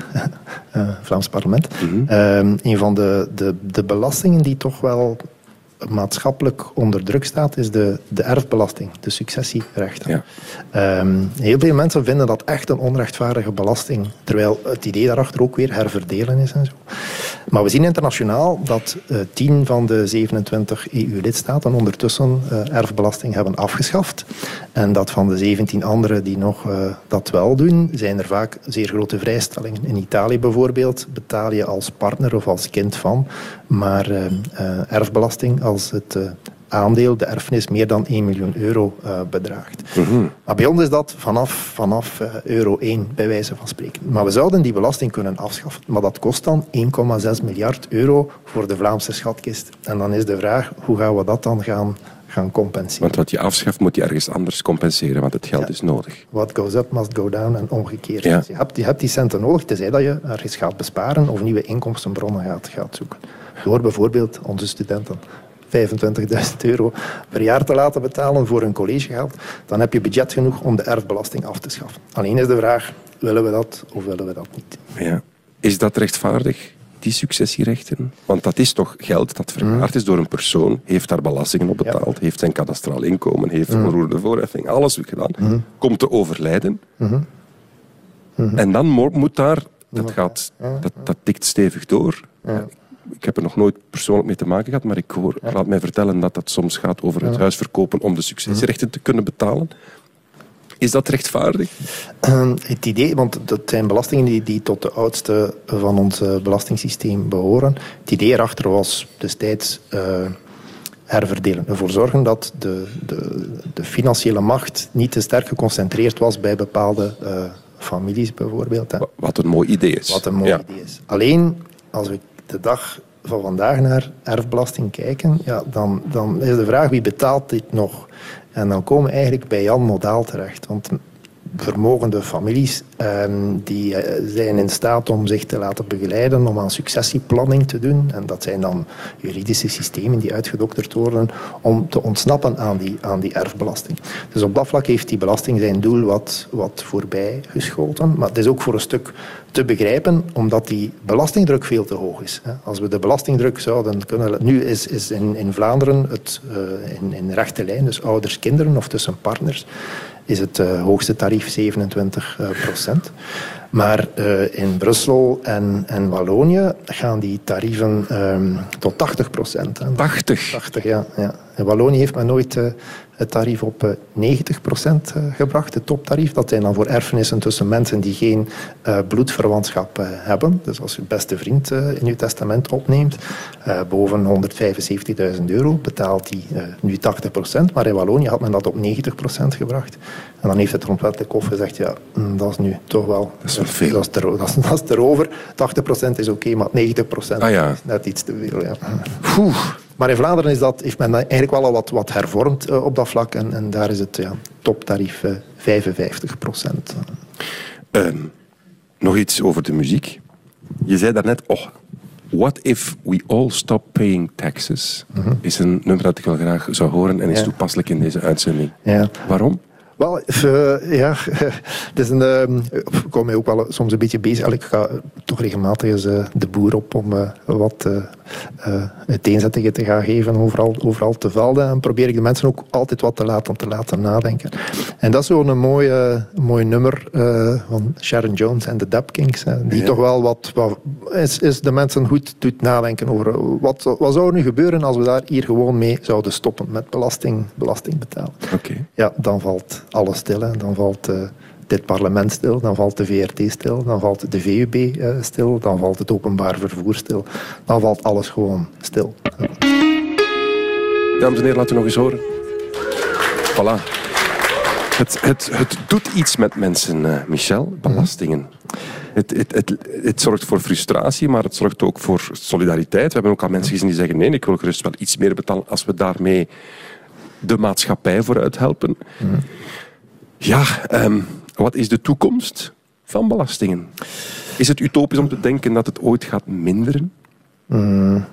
Vlaams 1.02 1.28
parlement. 1.28 1.68
Mm 1.82 2.06
-hmm. 2.08 2.58
een 2.62 2.78
van 2.78 2.94
de, 2.94 3.28
de, 3.34 3.54
de 3.60 3.84
belastingen 3.84 4.42
die 4.42 4.56
toch 4.56 4.80
wel 4.80 5.16
maatschappelijk 5.88 6.64
onder 6.74 7.04
druk 7.04 7.24
staat, 7.24 7.56
is 7.56 7.70
de, 7.70 8.00
de 8.08 8.22
erfbelasting, 8.22 8.90
de 9.00 9.10
successierechten. 9.10 10.24
Ja. 10.72 11.00
Um, 11.00 11.30
heel 11.40 11.58
veel 11.58 11.74
mensen 11.74 12.04
vinden 12.04 12.26
dat 12.26 12.42
echt 12.44 12.70
een 12.70 12.78
onrechtvaardige 12.78 13.52
belasting, 13.52 14.08
terwijl 14.24 14.60
het 14.64 14.84
idee 14.84 15.06
daarachter 15.06 15.42
ook 15.42 15.56
weer 15.56 15.74
herverdelen 15.74 16.38
is 16.38 16.52
en 16.52 16.66
zo. 16.66 16.72
Maar 17.48 17.62
we 17.62 17.68
zien 17.68 17.84
internationaal 17.84 18.60
dat 18.64 18.96
uh, 19.06 19.18
10 19.32 19.66
van 19.66 19.86
de 19.86 20.06
27 20.06 20.92
EU-lidstaten 20.92 21.72
ondertussen 21.72 22.40
uh, 22.52 22.74
erfbelasting 22.74 23.34
hebben 23.34 23.54
afgeschaft. 23.54 24.24
En 24.72 24.92
dat 24.92 25.10
van 25.10 25.28
de 25.28 25.38
17 25.38 25.84
andere 25.84 26.22
die 26.22 26.38
nog 26.38 26.64
uh, 26.64 26.94
dat 27.08 27.30
wel 27.30 27.56
doen, 27.56 27.90
zijn 27.94 28.18
er 28.18 28.26
vaak 28.26 28.58
zeer 28.66 28.88
grote 28.88 29.18
vrijstellingen. 29.18 29.84
In 29.84 29.96
Italië 29.96 30.38
bijvoorbeeld 30.38 31.06
betaal 31.12 31.52
je 31.52 31.64
als 31.64 31.90
partner 31.90 32.34
of 32.34 32.46
als 32.46 32.70
kind 32.70 32.96
van 32.96 33.26
maar 33.66 34.10
erfbelasting 34.88 35.62
als 35.68 35.90
het 35.90 36.14
uh, 36.14 36.30
aandeel, 36.68 37.16
de 37.16 37.24
erfenis, 37.24 37.68
meer 37.68 37.86
dan 37.86 38.06
1 38.06 38.24
miljoen 38.24 38.52
euro 38.56 38.96
uh, 39.04 39.20
bedraagt. 39.30 39.82
Mm 39.96 40.04
-hmm. 40.04 40.30
Maar 40.44 40.54
bij 40.54 40.66
ons 40.66 40.82
is 40.82 40.88
dat 40.90 41.14
vanaf, 41.16 41.50
vanaf 41.50 42.20
uh, 42.20 42.34
euro 42.44 42.76
1, 42.78 43.08
bij 43.14 43.28
wijze 43.28 43.56
van 43.56 43.68
spreken. 43.68 44.02
Maar 44.08 44.24
we 44.24 44.30
zouden 44.30 44.62
die 44.62 44.72
belasting 44.72 45.12
kunnen 45.12 45.36
afschaffen. 45.36 45.82
Maar 45.86 46.02
dat 46.02 46.18
kost 46.18 46.44
dan 46.44 46.64
1,6 46.64 47.44
miljard 47.44 47.86
euro 47.88 48.30
voor 48.44 48.68
de 48.68 48.76
Vlaamse 48.76 49.12
schatkist. 49.12 49.68
En 49.82 49.98
dan 49.98 50.14
is 50.14 50.24
de 50.24 50.38
vraag, 50.38 50.72
hoe 50.84 50.96
gaan 50.96 51.16
we 51.16 51.24
dat 51.24 51.42
dan 51.42 51.62
gaan, 51.62 51.96
gaan 52.26 52.50
compenseren? 52.50 53.02
Want 53.02 53.16
wat 53.16 53.30
je 53.30 53.38
afschaft, 53.38 53.80
moet 53.80 53.96
je 53.96 54.02
ergens 54.02 54.30
anders 54.30 54.62
compenseren, 54.62 55.20
want 55.20 55.32
het 55.32 55.46
geld 55.46 55.62
ja. 55.62 55.68
is 55.68 55.80
nodig. 55.80 56.24
What 56.30 56.50
goes 56.54 56.74
up 56.74 56.92
must 56.92 57.16
go 57.16 57.28
down 57.28 57.56
en 57.56 57.66
omgekeerd. 57.70 58.22
Ja. 58.22 58.36
Dus 58.36 58.46
je, 58.46 58.54
hebt, 58.54 58.76
je 58.76 58.84
hebt 58.84 59.00
die 59.00 59.08
centen 59.08 59.40
nodig, 59.40 59.64
tenzij 59.64 59.90
dat 59.90 60.00
je 60.00 60.18
ergens 60.24 60.56
gaat 60.56 60.76
besparen 60.76 61.28
of 61.28 61.42
nieuwe 61.42 61.62
inkomstenbronnen 61.62 62.44
gaat, 62.44 62.68
gaat 62.68 62.96
zoeken. 62.96 63.18
Door 63.64 63.80
bijvoorbeeld 63.80 64.38
onze 64.42 64.66
studenten 64.66 65.16
25.000 65.68 66.56
euro 66.62 66.92
per 67.28 67.42
jaar 67.42 67.64
te 67.64 67.74
laten 67.74 68.02
betalen 68.02 68.46
voor 68.46 68.62
een 68.62 68.72
collegegeld, 68.72 69.34
dan 69.66 69.80
heb 69.80 69.92
je 69.92 70.00
budget 70.00 70.32
genoeg 70.32 70.60
om 70.60 70.76
de 70.76 70.82
erfbelasting 70.82 71.44
af 71.44 71.58
te 71.58 71.68
schaffen. 71.68 72.02
Alleen 72.12 72.38
is 72.38 72.46
de 72.46 72.56
vraag, 72.56 72.92
willen 73.18 73.44
we 73.44 73.50
dat 73.50 73.84
of 73.92 74.04
willen 74.04 74.26
we 74.26 74.32
dat 74.32 74.48
niet? 74.54 74.78
Ja. 74.98 75.22
Is 75.60 75.78
dat 75.78 75.96
rechtvaardig, 75.96 76.72
die 76.98 77.12
successierechten? 77.12 78.12
Want 78.24 78.42
dat 78.42 78.58
is 78.58 78.72
toch 78.72 78.94
geld 78.98 79.36
dat 79.36 79.52
vergaard 79.52 79.94
is 79.94 80.04
door 80.04 80.18
een 80.18 80.28
persoon, 80.28 80.80
heeft 80.84 81.08
daar 81.08 81.20
belastingen 81.20 81.68
op 81.68 81.76
betaald, 81.76 82.14
ja. 82.18 82.20
heeft 82.20 82.38
zijn 82.38 82.52
kadastraal 82.52 83.02
inkomen, 83.02 83.50
heeft 83.50 83.72
een 83.72 83.84
onroerende 83.84 84.18
voorheffing, 84.18 84.68
alles 84.68 84.98
gedaan, 85.02 85.30
mm. 85.38 85.64
komt 85.78 85.98
te 85.98 86.10
overlijden. 86.10 86.80
Mm. 86.96 87.08
Mm 87.08 87.26
-hmm. 88.34 88.58
En 88.58 88.72
dan 88.72 88.86
moet 88.86 89.36
daar, 89.36 89.62
dat, 89.88 90.10
gaat, 90.10 90.52
dat, 90.80 90.92
dat 91.02 91.16
tikt 91.22 91.44
stevig 91.44 91.86
door. 91.86 92.20
Ja 92.44 92.66
ik 93.14 93.24
heb 93.24 93.36
er 93.36 93.42
nog 93.42 93.56
nooit 93.56 93.76
persoonlijk 93.90 94.26
mee 94.26 94.36
te 94.36 94.46
maken 94.46 94.64
gehad, 94.64 94.84
maar 94.84 94.96
ik 94.96 95.10
hoor, 95.10 95.34
ja. 95.42 95.52
laat 95.52 95.66
mij 95.66 95.80
vertellen 95.80 96.20
dat 96.20 96.34
dat 96.34 96.50
soms 96.50 96.76
gaat 96.76 97.02
over 97.02 97.24
het 97.24 97.36
huis 97.36 97.56
verkopen 97.56 98.00
om 98.00 98.14
de 98.14 98.22
succesrechten 98.22 98.90
te 98.90 98.98
kunnen 98.98 99.24
betalen. 99.24 99.70
Is 100.78 100.90
dat 100.90 101.08
rechtvaardig? 101.08 101.70
Uh, 102.28 102.52
het 102.66 102.86
idee, 102.86 103.14
want 103.14 103.38
dat 103.44 103.60
zijn 103.66 103.86
belastingen 103.86 104.24
die, 104.24 104.42
die 104.42 104.62
tot 104.62 104.82
de 104.82 104.90
oudste 104.90 105.54
van 105.66 105.98
ons 105.98 106.18
belastingssysteem 106.42 107.28
behoren. 107.28 107.76
Het 108.00 108.10
idee 108.10 108.32
erachter 108.32 108.70
was 108.70 109.06
destijds 109.18 109.80
uh, 109.90 110.26
herverdelen. 111.08 111.68
Ervoor 111.68 111.90
zorgen 111.90 112.22
dat 112.22 112.52
de, 112.58 112.86
de, 113.06 113.50
de, 113.74 113.84
financiële 113.84 114.40
macht 114.40 114.88
niet 114.92 115.10
te 115.10 115.20
sterk 115.20 115.48
geconcentreerd 115.48 116.18
was 116.18 116.40
bij 116.40 116.56
bepaalde 116.56 117.14
uh, 117.22 117.44
families 117.78 118.34
bijvoorbeeld. 118.34 118.92
Hè. 118.92 118.98
Wat 119.14 119.38
een 119.38 119.46
mooi 119.46 119.68
idee 119.68 119.92
is. 119.92 120.10
Wat 120.10 120.26
een 120.26 120.34
mooi 120.34 120.50
Ja. 120.50 120.60
idee 120.68 120.82
is. 120.82 121.00
Alleen, 121.06 121.62
als 121.90 122.08
we 122.08 122.18
de 122.48 122.60
dag 122.60 123.00
van 123.24 123.40
vandaag 123.40 123.80
naar 123.80 124.10
erfbelasting 124.22 124.90
kijken, 124.90 125.38
ja, 125.44 125.62
dan, 125.66 126.02
dan 126.04 126.42
is 126.42 126.56
de 126.56 126.64
vraag 126.64 126.88
wie 126.88 127.00
betaalt 127.00 127.48
dit 127.48 127.72
nog? 127.72 128.08
En 128.52 128.68
dan 128.68 128.84
komen 128.84 129.04
we 129.04 129.12
eigenlijk 129.12 129.48
bij 129.48 129.62
Jan 129.62 129.82
Modaal 129.82 130.24
terecht. 130.24 130.66
Want 130.66 130.88
vermogende 131.56 132.22
families 132.22 132.82
ehm, 132.96 133.56
die 133.64 133.96
eh, 133.96 134.22
zijn 134.26 134.58
in 134.58 134.68
staat 134.68 135.10
om 135.10 135.26
zich 135.26 135.44
te 135.44 135.58
laten 135.58 135.84
begeleiden 135.88 136.46
om 136.46 136.58
aan 136.58 136.70
successieplanning 136.70 137.68
te 137.68 137.78
doen. 137.78 138.10
En 138.14 138.26
dat 138.26 138.42
zijn 138.42 138.60
dan 138.60 138.86
juridische 139.16 139.68
systemen 139.68 140.18
die 140.18 140.34
uitgedokterd 140.34 140.92
worden 140.92 141.28
om 141.60 141.88
te 141.88 142.02
ontsnappen 142.02 142.58
aan 142.58 142.76
die, 142.76 142.96
aan 143.00 143.20
die 143.20 143.32
erfbelasting. 143.32 143.98
Dus 144.32 144.42
op 144.42 144.54
dat 144.54 144.68
vlak 144.68 144.86
heeft 144.86 145.08
die 145.08 145.18
belasting 145.18 145.60
zijn 145.60 145.80
doel 145.80 146.04
wat, 146.04 146.46
wat 146.50 146.82
voorbij 146.84 147.40
geschoten. 147.48 148.14
Maar 148.16 148.28
het 148.28 148.38
is 148.38 148.46
ook 148.46 148.62
voor 148.62 148.74
een 148.74 148.80
stuk 148.80 149.12
te 149.50 149.64
begrijpen, 149.64 150.24
omdat 150.32 150.66
die 150.66 150.92
belastingdruk 151.02 151.64
veel 151.64 151.84
te 151.84 151.94
hoog 151.94 152.20
is. 152.20 152.40
Als 152.64 152.78
we 152.78 152.88
de 152.88 152.98
belastingdruk 152.98 153.58
zouden 153.58 154.06
kunnen... 154.06 154.44
Nu 154.44 154.64
is, 154.64 154.86
is 154.86 155.10
in, 155.10 155.36
in 155.36 155.52
Vlaanderen 155.52 156.06
het 156.10 156.40
eh, 156.50 156.96
in, 157.00 157.12
in 157.12 157.30
rechte 157.30 157.64
lijn, 157.64 157.84
dus 157.84 158.02
ouders, 158.02 158.38
kinderen 158.38 158.76
of 158.76 158.88
tussen 158.88 159.20
partners, 159.20 159.66
is 160.28 160.38
het 160.38 160.58
eh, 160.58 160.82
hoogste 160.82 161.16
tarief 161.16 161.48
27 161.48 162.36
eh, 162.40 162.48
procent. 162.64 163.10
Maar 163.70 164.06
eh, 164.14 164.58
in 164.58 164.76
Brussel 164.76 165.40
en, 165.42 165.84
en 165.86 166.08
Wallonië 166.08 166.72
gaan 166.84 167.20
die 167.20 167.40
tarieven 167.44 168.04
ehm, 168.08 168.56
tot 168.78 168.98
80 168.98 169.30
procent. 169.30 169.80
80? 169.96 170.50
80, 170.52 170.82
ja. 170.82 171.04
ja. 171.16 171.34
In 171.58 171.64
Wallonië 171.64 171.98
heeft 171.98 172.14
men 172.14 172.26
nooit 172.26 172.56
eh, 172.56 172.64
het 173.10 173.30
tarief 173.30 173.62
op 173.62 173.82
eh, 173.84 173.90
90 174.12 174.60
procent 174.60 175.12
eh, 175.16 175.22
gebracht, 175.34 175.74
het 175.74 175.86
toptarief. 175.86 176.32
Dat 176.32 176.48
zijn 176.48 176.62
dan 176.62 176.74
voor 176.74 176.86
erfenissen 176.86 177.38
tussen 177.38 177.68
mensen 177.68 178.00
die 178.00 178.14
geen 178.14 178.48
eh, 178.82 178.98
bloedverwantschap 179.08 179.98
eh, 179.98 180.06
hebben. 180.10 180.60
Dus 180.64 180.80
als 180.80 180.96
je 180.96 181.02
beste 181.02 181.38
vriend 181.38 181.70
eh, 181.70 181.96
in 182.00 182.06
je 182.06 182.16
testament 182.16 182.72
opneemt, 182.72 183.16
eh, 183.64 183.80
boven 183.88 184.24
175.000 185.36 185.44
euro, 185.46 185.78
betaalt 185.82 186.28
eh, 186.30 186.62
nu 186.80 186.96
80 186.96 187.30
procent. 187.30 187.72
Maar 187.72 187.86
in 187.86 187.94
Wallonië 187.94 188.28
had 188.28 188.40
men 188.40 188.50
dat 188.50 188.66
op 188.66 188.74
90 188.80 189.14
procent 189.14 189.54
gebracht. 189.54 189.96
En 190.40 190.48
dan 190.48 190.58
heeft 190.58 190.72
het 190.72 190.84
grondwettelijk 190.84 191.32
hof 191.32 191.46
gezegd, 191.46 191.76
ja, 191.76 191.92
mm, 192.14 192.36
dat 192.36 192.50
is 192.50 192.58
nu 192.58 192.76
toch 192.84 193.06
wel... 193.06 193.32
Dat 193.40 193.50
is 193.50 193.56
wel 193.56 193.66
veel. 193.66 193.92
Dat 193.92 194.08
is, 194.16 194.22
er, 194.22 194.38
dat 194.38 194.48
is, 194.48 194.54
dat 194.54 194.82
is 194.84 194.90
erover. 194.90 195.28
80 195.54 195.82
procent 195.82 196.18
is 196.18 196.28
oké, 196.28 196.54
maar 196.54 196.68
90 196.72 197.08
procent 197.08 197.42
Ah, 197.42 197.50
ja. 197.50 197.70
is 197.70 197.78
net 197.84 198.06
iets 198.06 198.22
te 198.22 198.34
veel. 198.40 198.62
Ja. 198.62 198.74
Maar 199.98 200.10
in 200.10 200.16
Vlaanderen 200.16 200.50
is 200.50 200.58
dat, 200.58 200.80
heeft 200.80 200.98
men 200.98 201.14
eigenlijk 201.14 201.50
wel 201.50 201.64
al 201.64 201.72
wat, 201.72 201.90
wat 201.90 202.12
hervormd 202.12 202.68
eh, 202.68 202.84
op 202.84 202.94
dat 202.94 203.08
vlak. 203.08 203.34
En, 203.34 203.52
en 203.52 203.70
daar 203.70 203.90
is 203.90 203.98
het 203.98 204.16
ja, 204.16 204.32
toptarief 204.62 205.22
eh, 205.24 205.32
55 205.56 206.38
procent. 206.38 206.94
Ehm, 207.90 208.16
nog 208.98 209.16
iets 209.16 209.42
over 209.42 209.62
de 209.62 209.72
muziek. 209.72 210.20
Je 210.84 210.98
zei 210.98 211.12
daarnet, 211.12 211.42
oh, 211.46 211.66
What 212.30 212.58
If 212.62 212.96
We 213.02 213.22
All 213.26 213.50
Stop 213.50 213.84
Paying 213.92 214.30
Taxes 214.34 215.06
is 215.40 215.58
een 215.58 215.80
nummer 215.84 216.04
dat 216.04 216.18
ik 216.18 216.24
wel 216.24 216.36
graag 216.36 216.68
zou 216.70 216.90
horen 216.90 217.20
en 217.20 217.30
is 217.30 217.38
Ja. 217.38 217.44
toepasselijk 217.44 217.88
in 217.88 218.00
deze 218.00 218.20
uitzending. 218.20 218.70
Ja. 218.82 219.08
Waarom? 219.28 219.60
Wel, 219.98 220.20
eh, 220.20 220.98
ja, 220.98 221.14
het 221.90 221.98
is 221.98 222.10
een, 222.10 222.62
ik 222.70 223.04
kom 223.10 223.26
mij 223.26 223.34
ook 223.34 223.46
wel 223.46 223.66
soms 223.68 223.92
een 223.92 223.98
beetje 223.98 224.18
bezig. 224.20 224.46
Ik 224.46 224.62
ga 224.62 224.88
toch 225.24 225.40
regelmatig 225.40 225.90
eens 225.90 226.04
eh, 226.04 226.26
de 226.34 226.48
boer 226.48 226.74
op 226.74 226.94
om 226.94 227.12
eh, 227.12 227.30
wat 227.44 227.88
eh, 228.56 228.74
eh, 228.74 228.82
uiteenzettingen 229.06 229.72
te 229.72 229.84
gaan 229.84 230.02
geven 230.02 230.36
overal, 230.36 230.74
overal 230.84 231.12
te 231.12 231.30
velden. 231.30 231.68
En 231.68 231.80
probeer 231.80 232.08
ik 232.08 232.14
de 232.14 232.20
mensen 232.20 232.48
ook 232.48 232.64
altijd 232.70 233.00
wat 233.00 233.16
te 233.16 233.24
laten, 233.24 233.56
te 233.56 233.66
laten 233.66 234.00
nadenken. 234.00 234.50
En 234.98 235.10
dat 235.10 235.20
is 235.20 235.26
zo'n 235.26 235.58
mooi, 235.58 235.90
mooi 236.40 236.64
nummer 236.64 237.08
eh, 237.12 237.60
van 237.68 237.94
Sharon 238.00 238.32
Jones 238.32 238.66
en 238.66 238.76
de 238.76 238.88
Dap 238.88 239.12
Kings. 239.12 239.44
hè, 239.44 239.66
die 239.66 239.80
Ja. 239.80 239.84
toch 239.86 239.96
wel 239.96 240.22
wat, 240.22 240.52
wat 240.54 240.78
is, 241.12 241.38
is 241.38 241.60
de 241.60 241.72
mensen 241.72 242.06
goed 242.06 242.34
doet 242.38 242.62
nadenken 242.62 243.08
over 243.08 243.58
wat, 243.60 243.96
wat 243.98 244.12
zou 244.12 244.26
er 244.26 244.32
nu 244.32 244.42
gebeuren 244.42 244.82
als 244.82 244.96
we 244.96 245.04
daar 245.04 245.22
hier 245.26 245.44
gewoon 245.44 245.78
mee 245.78 245.98
zouden 246.02 246.32
stoppen 246.32 246.66
met 246.70 246.90
belasting, 246.90 247.44
belasting 247.54 247.98
betalen. 247.98 248.32
Oké. 248.54 248.86
Ja, 248.94 249.12
dan 249.16 249.40
valt 249.40 249.82
alles 249.90 250.18
stil. 250.18 250.40
Hè. 250.40 250.56
Dan 250.56 250.74
valt 250.74 251.08
eh, 251.08 251.22
dit 251.68 251.84
parlement 251.86 252.32
stil, 252.32 252.60
dan 252.60 252.74
valt 252.74 252.96
de 252.96 253.06
VRT 253.06 253.50
stil, 253.50 253.84
dan 253.84 254.00
valt 254.00 254.30
de 254.30 254.40
VUB 254.40 254.74
eh, 254.74 255.16
stil, 255.20 255.58
dan 255.58 255.78
valt 255.78 255.98
het 255.98 256.10
openbaar 256.10 256.58
vervoer 256.58 256.94
stil. 256.94 257.24
Dan 257.64 257.80
valt 257.80 258.02
alles 258.02 258.28
gewoon 258.28 258.68
stil. 258.80 259.14
Dames 261.20 261.38
en 261.38 261.44
heren, 261.44 261.56
laten 261.56 261.68
we 261.68 261.74
nog 261.74 261.84
eens 261.84 261.94
horen. 261.94 262.20
Voilà. 263.54 263.96
Het, 264.96 265.20
het, 265.20 265.48
het 265.52 265.78
doet 265.86 266.08
iets 266.14 266.36
met 266.36 266.54
mensen, 266.56 267.06
eh, 267.06 267.24
Michel, 267.26 267.76
belastingen. 267.80 268.46
Het, 269.12 269.30
het, 269.36 269.54
het, 269.54 269.76
het 270.02 270.20
zorgt 270.20 270.44
voor 270.44 270.60
frustratie, 270.60 271.28
maar 271.28 271.42
het 271.42 271.54
zorgt 271.54 271.82
ook 271.82 271.98
voor 271.98 272.28
solidariteit. 272.32 273.06
We 273.06 273.12
hebben 273.12 273.32
ook 273.32 273.42
al 273.42 273.48
mensen 273.48 273.72
gezien 273.72 273.86
die 273.86 273.96
zeggen: 273.96 274.16
nee, 274.16 274.30
ik 274.30 274.44
wil 274.44 274.56
gerust 274.56 274.82
wel 274.82 274.92
iets 274.98 275.16
meer 275.16 275.34
betalen 275.34 275.64
als 275.68 275.84
we 275.84 275.94
daarmee 275.94 276.48
de 277.40 277.58
maatschappij 277.58 278.22
vooruit 278.22 278.58
helpen. 278.58 278.96
Ja, 280.36 280.64
ehm, 280.86 281.20
wat 281.58 281.74
is 281.74 281.88
de 281.88 282.00
toekomst 282.00 282.72
van 283.04 283.28
belastingen? 283.28 283.88
Is 284.56 284.68
het 284.68 284.80
utopisch 284.80 285.18
om 285.18 285.28
te 285.28 285.40
denken 285.40 285.72
dat 285.72 285.86
het 285.86 286.00
ooit 286.00 286.24
gaat 286.24 286.46
minderen? 286.46 287.12
Mm. 287.66 288.24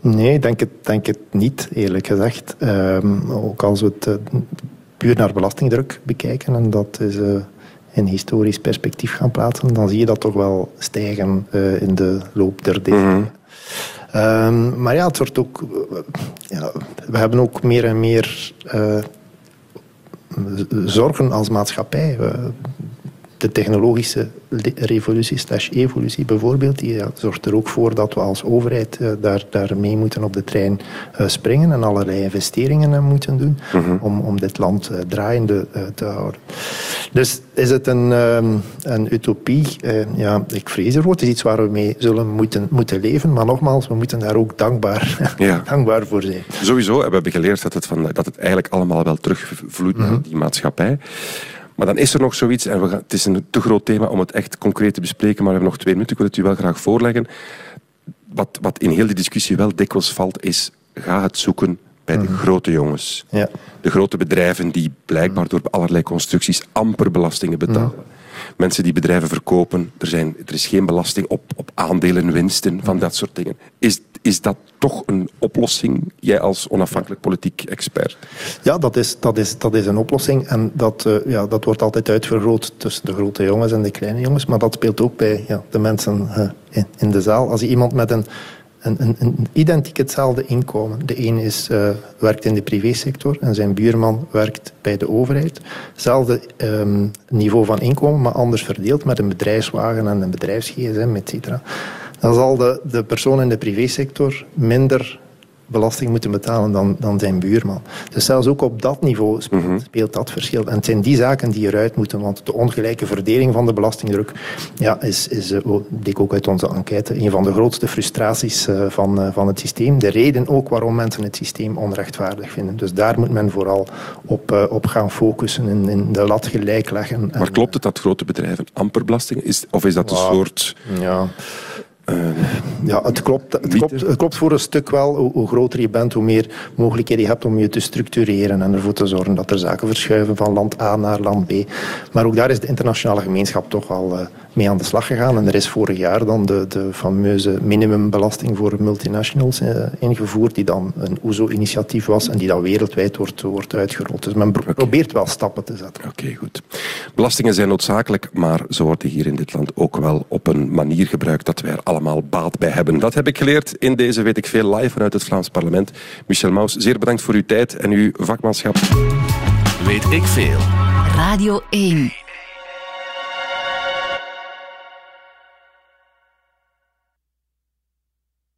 Nee, 0.00 0.34
ik 0.34 0.42
denk 0.42 0.60
het, 0.60 0.68
denk 0.82 1.06
het 1.06 1.18
niet, 1.30 1.68
eerlijk 1.74 2.06
gezegd. 2.06 2.56
Ehm, 2.58 3.30
ook 3.30 3.62
als 3.62 3.80
we 3.80 3.86
het 3.86 4.06
eh, 4.06 4.40
puur 4.96 5.16
naar 5.16 5.32
belastingdruk 5.32 6.00
bekijken 6.02 6.54
en 6.54 6.70
dat 6.70 7.00
is 7.00 7.16
eh, 7.16 7.34
in 7.92 8.06
historisch 8.06 8.58
perspectief 8.58 9.14
gaan 9.14 9.30
plaatsen, 9.30 9.74
dan 9.74 9.88
zie 9.88 9.98
je 9.98 10.06
dat 10.06 10.20
toch 10.20 10.34
wel 10.34 10.72
stijgen 10.78 11.46
eh, 11.50 11.82
in 11.82 11.94
de 11.94 12.18
loop 12.32 12.64
der 12.64 12.82
decennia. 12.82 13.32
Ehm, 14.12 14.82
maar 14.82 14.94
ja, 14.94 15.06
het 15.06 15.18
wordt 15.18 15.38
ook. 15.38 15.64
ja, 16.48 16.72
we 17.06 17.18
hebben 17.18 17.40
ook 17.40 17.62
meer 17.62 17.84
en 17.84 18.00
meer 18.00 18.52
zorgen 20.84 21.32
als 21.32 21.48
maatschappij. 21.48 22.18
De 23.38 23.52
technologische 23.52 24.28
revolutie 24.74 25.38
slash 25.38 25.68
evolutie 25.70 26.24
bijvoorbeeld, 26.24 26.78
die 26.78 27.02
zorgt 27.14 27.46
er 27.46 27.54
ook 27.54 27.68
voor 27.68 27.94
dat 27.94 28.14
we 28.14 28.20
als 28.20 28.44
overheid 28.44 28.96
eh, 29.00 29.10
daar, 29.20 29.44
daar 29.50 29.76
mee 29.76 29.96
moeten 29.96 30.24
op 30.24 30.32
de 30.32 30.44
trein 30.44 30.80
eh, 31.12 31.28
springen 31.28 31.72
en 31.72 31.82
allerlei 31.82 32.22
investeringen 32.22 32.94
eh, 32.94 33.00
moeten 33.00 33.38
doen 33.38 33.58
om, 34.00 34.20
om 34.20 34.40
dit 34.40 34.58
land 34.58 34.90
draaiende 35.08 35.66
te 35.94 36.04
houden. 36.04 36.40
Dus 37.12 37.40
is 37.54 37.70
het 37.70 37.86
een, 37.86 38.12
ehm, 38.12 38.56
een 38.82 39.14
utopie? 39.14 39.66
Ja, 40.16 40.44
ik 40.48 40.68
vrees 40.68 40.94
ervoor. 40.94 41.12
Het 41.12 41.22
is 41.22 41.28
iets 41.28 41.42
waar 41.42 41.62
we 41.62 41.70
mee 41.70 41.94
zullen 41.98 42.28
moeten, 42.28 42.66
moeten 42.70 43.00
leven, 43.00 43.32
maar 43.32 43.44
nogmaals, 43.44 43.88
we 43.88 43.94
moeten 43.94 44.18
daar 44.18 44.36
ook 44.36 44.58
dankbaar, 44.58 45.18
Ja. 45.38 45.62
dankbaar 45.64 46.06
voor 46.06 46.22
zijn. 46.22 46.42
Sowieso, 46.62 47.00
en 47.00 47.08
we 47.08 47.14
hebben 47.14 47.32
geleerd 47.32 47.62
dat 47.62 47.74
het, 47.74 47.86
van, 47.86 48.10
dat 48.12 48.26
het 48.26 48.36
eigenlijk 48.36 48.68
allemaal 48.68 49.04
wel 49.04 49.16
terugvloeit 49.16 49.96
naar 49.96 50.22
die 50.22 50.36
maatschappij. 50.36 50.98
Maar 51.78 51.86
dan 51.86 51.98
is 51.98 52.14
er 52.14 52.20
nog 52.20 52.34
zoiets, 52.34 52.66
en 52.66 52.80
we 52.82 52.88
gaan, 52.88 52.98
het 52.98 53.12
is 53.12 53.24
een 53.24 53.46
te 53.50 53.60
groot 53.60 53.84
thema 53.84 54.06
om 54.06 54.18
het 54.18 54.32
echt 54.32 54.58
concreet 54.58 54.94
te 54.94 55.00
bespreken, 55.00 55.44
maar 55.44 55.52
we 55.52 55.58
hebben 55.58 55.68
nog 55.68 55.78
twee 55.78 55.94
minuten, 55.94 56.12
ik 56.12 56.18
wil 56.18 56.26
het 56.28 56.36
u 56.36 56.42
wel 56.42 56.54
graag 56.54 56.80
voorleggen. 56.80 57.26
Wat, 58.32 58.58
wat 58.60 58.78
in 58.78 58.90
heel 58.90 59.06
die 59.06 59.14
discussie 59.14 59.56
wel 59.56 59.74
dikwijls 59.74 60.12
valt, 60.12 60.44
is 60.44 60.70
ga 60.94 61.22
het 61.22 61.38
zoeken 61.38 61.78
bij 62.04 62.18
de 62.18 62.26
grote 62.26 62.70
jongens. 62.70 63.24
Ja. 63.30 63.48
De 63.80 63.90
grote 63.90 64.16
bedrijven 64.16 64.70
die 64.70 64.92
blijkbaar 65.04 65.48
door 65.48 65.60
allerlei 65.70 66.02
constructies 66.02 66.62
amper 66.72 67.10
belastingen 67.10 67.58
betalen. 67.58 67.92
Mensen 68.56 68.82
die 68.82 68.92
bedrijven 68.92 69.28
verkopen, 69.28 69.92
er, 69.98 70.06
zijn, 70.06 70.36
er 70.46 70.54
is 70.54 70.66
geen 70.66 70.86
belasting 70.86 71.26
op, 71.26 71.42
op 71.56 71.70
aandelen, 71.74 72.32
winsten, 72.32 72.80
van 72.82 72.98
dat 72.98 73.14
soort 73.14 73.36
dingen. 73.36 73.56
Is, 73.78 74.00
is 74.22 74.40
dat 74.40 74.56
toch 74.78 75.02
een 75.06 75.30
oplossing, 75.38 76.12
jij 76.20 76.40
als 76.40 76.68
onafhankelijk 76.68 77.20
politiek 77.20 77.62
expert? 77.62 78.18
Ja, 78.62 78.78
dat 78.78 78.96
is, 78.96 79.20
dat 79.20 79.38
is, 79.38 79.58
dat 79.58 79.74
is 79.74 79.86
een 79.86 79.96
oplossing. 79.96 80.46
En 80.46 80.70
dat, 80.74 81.06
eh, 81.06 81.16
ja, 81.26 81.46
dat 81.46 81.64
wordt 81.64 81.82
altijd 81.82 82.08
uitvergroot 82.08 82.72
tussen 82.76 83.06
de 83.06 83.12
grote 83.12 83.42
jongens 83.42 83.72
en 83.72 83.82
de 83.82 83.90
kleine 83.90 84.20
jongens. 84.20 84.46
Maar 84.46 84.58
dat 84.58 84.74
speelt 84.74 85.00
ook 85.00 85.16
bij 85.16 85.44
ja, 85.48 85.62
de 85.70 85.78
mensen 85.78 86.28
eh, 86.28 86.48
in, 86.70 86.86
in 86.98 87.10
de 87.10 87.22
zaal. 87.22 87.50
Als 87.50 87.60
je 87.60 87.68
iemand 87.68 87.92
met 87.92 88.10
een, 88.10 88.24
een, 88.80 89.46
identiek 89.52 89.96
hetzelfde 89.96 90.44
inkomen. 90.46 91.06
De 91.06 91.26
een 91.26 91.38
is, 91.38 91.68
eh, 91.70 91.90
werkt 92.18 92.44
in 92.44 92.54
de 92.54 92.62
privésector 92.62 93.36
en 93.40 93.54
zijn 93.54 93.74
buurman 93.74 94.28
werkt 94.30 94.72
bij 94.80 94.96
de 94.96 95.08
overheid. 95.08 95.60
Hetzelfde 95.92 96.40
ehm, 96.56 97.06
niveau 97.28 97.64
van 97.64 97.80
inkomen, 97.80 98.20
maar 98.20 98.32
anders 98.32 98.64
verdeeld 98.64 99.04
met 99.04 99.18
een 99.18 99.28
bedrijfswagen 99.28 100.08
en 100.08 100.22
een 100.22 100.30
bedrijfs-GSM, 100.30 101.14
et 101.14 101.28
cetera. 101.28 101.62
Dan 102.20 102.34
zal 102.34 102.56
de, 102.56 102.80
de 102.90 103.04
persoon 103.04 103.40
in 103.40 103.48
de 103.48 103.58
privésector 103.58 104.44
minder 104.54 105.20
belasting 105.70 106.10
moeten 106.10 106.30
betalen 106.30 106.72
dan, 106.72 106.96
dan 106.98 107.18
zijn 107.18 107.38
buurman. 107.38 107.82
Dus 108.12 108.24
zelfs 108.24 108.46
ook 108.46 108.62
op 108.62 108.82
dat 108.82 109.02
niveau 109.02 109.40
speelt, 109.42 109.62
Mhm. 109.64 109.78
speelt 109.78 110.12
dat 110.12 110.30
verschil. 110.30 110.64
En 110.66 110.74
het 110.74 110.84
zijn 110.84 111.00
die 111.00 111.16
zaken 111.16 111.50
die 111.50 111.66
eruit 111.66 111.96
moeten, 111.96 112.20
want 112.20 112.40
de 112.46 112.52
ongelijke 112.52 113.06
verdeling 113.06 113.52
van 113.52 113.66
de 113.66 113.72
belastingdruk 113.72 114.32
ja, 114.74 115.00
is, 115.00 115.28
is 115.28 115.50
eh, 115.50 115.60
bleek 115.88 116.20
ook 116.20 116.32
uit 116.32 116.48
onze 116.48 116.68
enquête, 116.68 117.20
een 117.20 117.30
van 117.30 117.42
de 117.42 117.52
grootste 117.52 117.88
frustraties 117.88 118.66
eh, 118.68 118.84
van, 118.88 119.20
eh, 119.20 119.32
van 119.32 119.46
het 119.46 119.60
systeem. 119.60 119.98
De 119.98 120.08
reden 120.08 120.48
ook 120.48 120.68
waarom 120.68 120.94
mensen 120.94 121.22
het 121.22 121.36
systeem 121.36 121.76
onrechtvaardig 121.76 122.50
vinden. 122.50 122.76
Dus 122.76 122.92
daar 122.92 123.18
moet 123.18 123.30
men 123.30 123.50
vooral 123.50 123.86
op, 124.24 124.66
op 124.70 124.86
gaan 124.86 125.10
focussen 125.10 125.68
en 125.68 125.88
in 125.88 126.12
de 126.12 126.26
lat 126.26 126.46
gelijk 126.46 126.90
leggen. 126.90 127.30
Maar 127.38 127.50
klopt 127.50 127.74
het 127.74 127.82
dat 127.82 127.98
grote 127.98 128.24
bedrijven 128.24 128.66
amper 128.72 129.04
belasting 129.04 129.42
is? 129.42 129.64
Of 129.70 129.84
is 129.84 129.94
dat 129.94 130.10
een 130.10 130.16
Ja. 130.16 130.32
soort... 130.32 130.76
Ja. 131.00 131.26
Eh, 132.08 132.16
Ja, 132.84 133.02
het 133.02 133.22
klopt, 133.22 133.52
het, 133.52 133.74
klopt, 133.74 134.00
het 134.00 134.16
klopt 134.16 134.36
voor 134.36 134.52
een 134.52 134.58
stuk 134.58 134.90
wel. 134.90 135.16
Hoe, 135.16 135.32
hoe 135.32 135.48
groter 135.48 135.80
je 135.80 135.88
bent, 135.88 136.12
hoe 136.12 136.22
meer 136.22 136.70
mogelijkheden 136.74 137.24
je 137.24 137.30
hebt 137.30 137.44
om 137.44 137.58
je 137.58 137.68
te 137.68 137.80
structureren 137.80 138.62
en 138.62 138.74
ervoor 138.74 138.92
te 138.92 139.06
zorgen 139.06 139.34
dat 139.34 139.50
er 139.50 139.58
zaken 139.58 139.86
verschuiven 139.86 140.36
van 140.36 140.52
land 140.52 140.80
A 140.82 140.96
naar 140.96 141.20
land 141.20 141.46
B. 141.46 141.52
Maar 142.12 142.24
ook 142.24 142.36
daar 142.36 142.50
is 142.50 142.60
de 142.60 142.66
internationale 142.66 143.20
gemeenschap 143.20 143.70
toch 143.70 143.90
al 143.90 144.18
mee 144.58 144.70
aan 144.70 144.78
de 144.78 144.84
slag 144.84 145.06
gegaan. 145.06 145.36
En 145.36 145.46
er 145.46 145.54
is 145.54 145.68
vorig 145.68 145.98
jaar 145.98 146.24
dan 146.24 146.46
de, 146.46 146.66
de 146.68 146.88
fameuze 146.92 147.58
minimumbelasting 147.62 148.56
voor 148.56 148.74
multinationals 148.78 149.60
eh, 149.60 149.86
ingevoerd, 149.98 150.54
die 150.54 150.64
dan 150.64 150.92
een 150.96 151.18
OESO-initiatief 151.22 152.06
was 152.06 152.28
en 152.28 152.38
die 152.38 152.48
dan 152.48 152.60
wereldwijd 152.60 153.16
wordt, 153.16 153.40
wordt 153.40 153.74
uitgerold. 153.74 154.22
Dus 154.22 154.34
men 154.34 154.52
pro- 154.52 154.72
probeert 154.72 155.12
wel 155.12 155.26
stappen 155.26 155.64
te 155.64 155.76
zetten. 155.76 156.04
Oké, 156.04 156.34
goed. 156.34 156.62
Belastingen 157.14 157.54
zijn 157.54 157.68
noodzakelijk, 157.68 158.28
maar 158.32 158.60
ze 158.68 158.82
worden 158.82 159.08
hier 159.08 159.26
in 159.26 159.36
dit 159.36 159.52
land 159.52 159.70
ook 159.74 159.96
wel 159.96 160.26
op 160.28 160.46
een 160.46 160.70
manier 160.70 161.06
gebruikt 161.06 161.46
dat 161.46 161.60
wij 161.60 161.72
er 161.72 161.80
allemaal 161.82 162.22
baat 162.22 162.58
bij 162.58 162.70
hebben. 162.70 162.98
Dat 162.98 163.14
heb 163.14 163.26
ik 163.26 163.38
geleerd 163.38 163.74
in 163.78 163.94
deze 163.94 164.22
Weet 164.22 164.36
ik 164.36 164.46
Veel 164.46 164.74
live 164.74 164.90
vanuit 164.90 165.12
het 165.12 165.24
Vlaams 165.24 165.48
parlement. 165.48 165.90
Michel 166.26 166.50
Maus, 166.50 166.74
zeer 166.74 166.98
bedankt 166.98 167.22
voor 167.22 167.34
uw 167.34 167.44
tijd 167.46 167.76
en 167.76 167.90
uw 167.90 168.10
vakmanschap. 168.12 168.76
Weet 169.84 170.04
ik 170.10 170.22
veel. 170.22 170.58
Radio 171.14 171.60
1. 171.70 172.27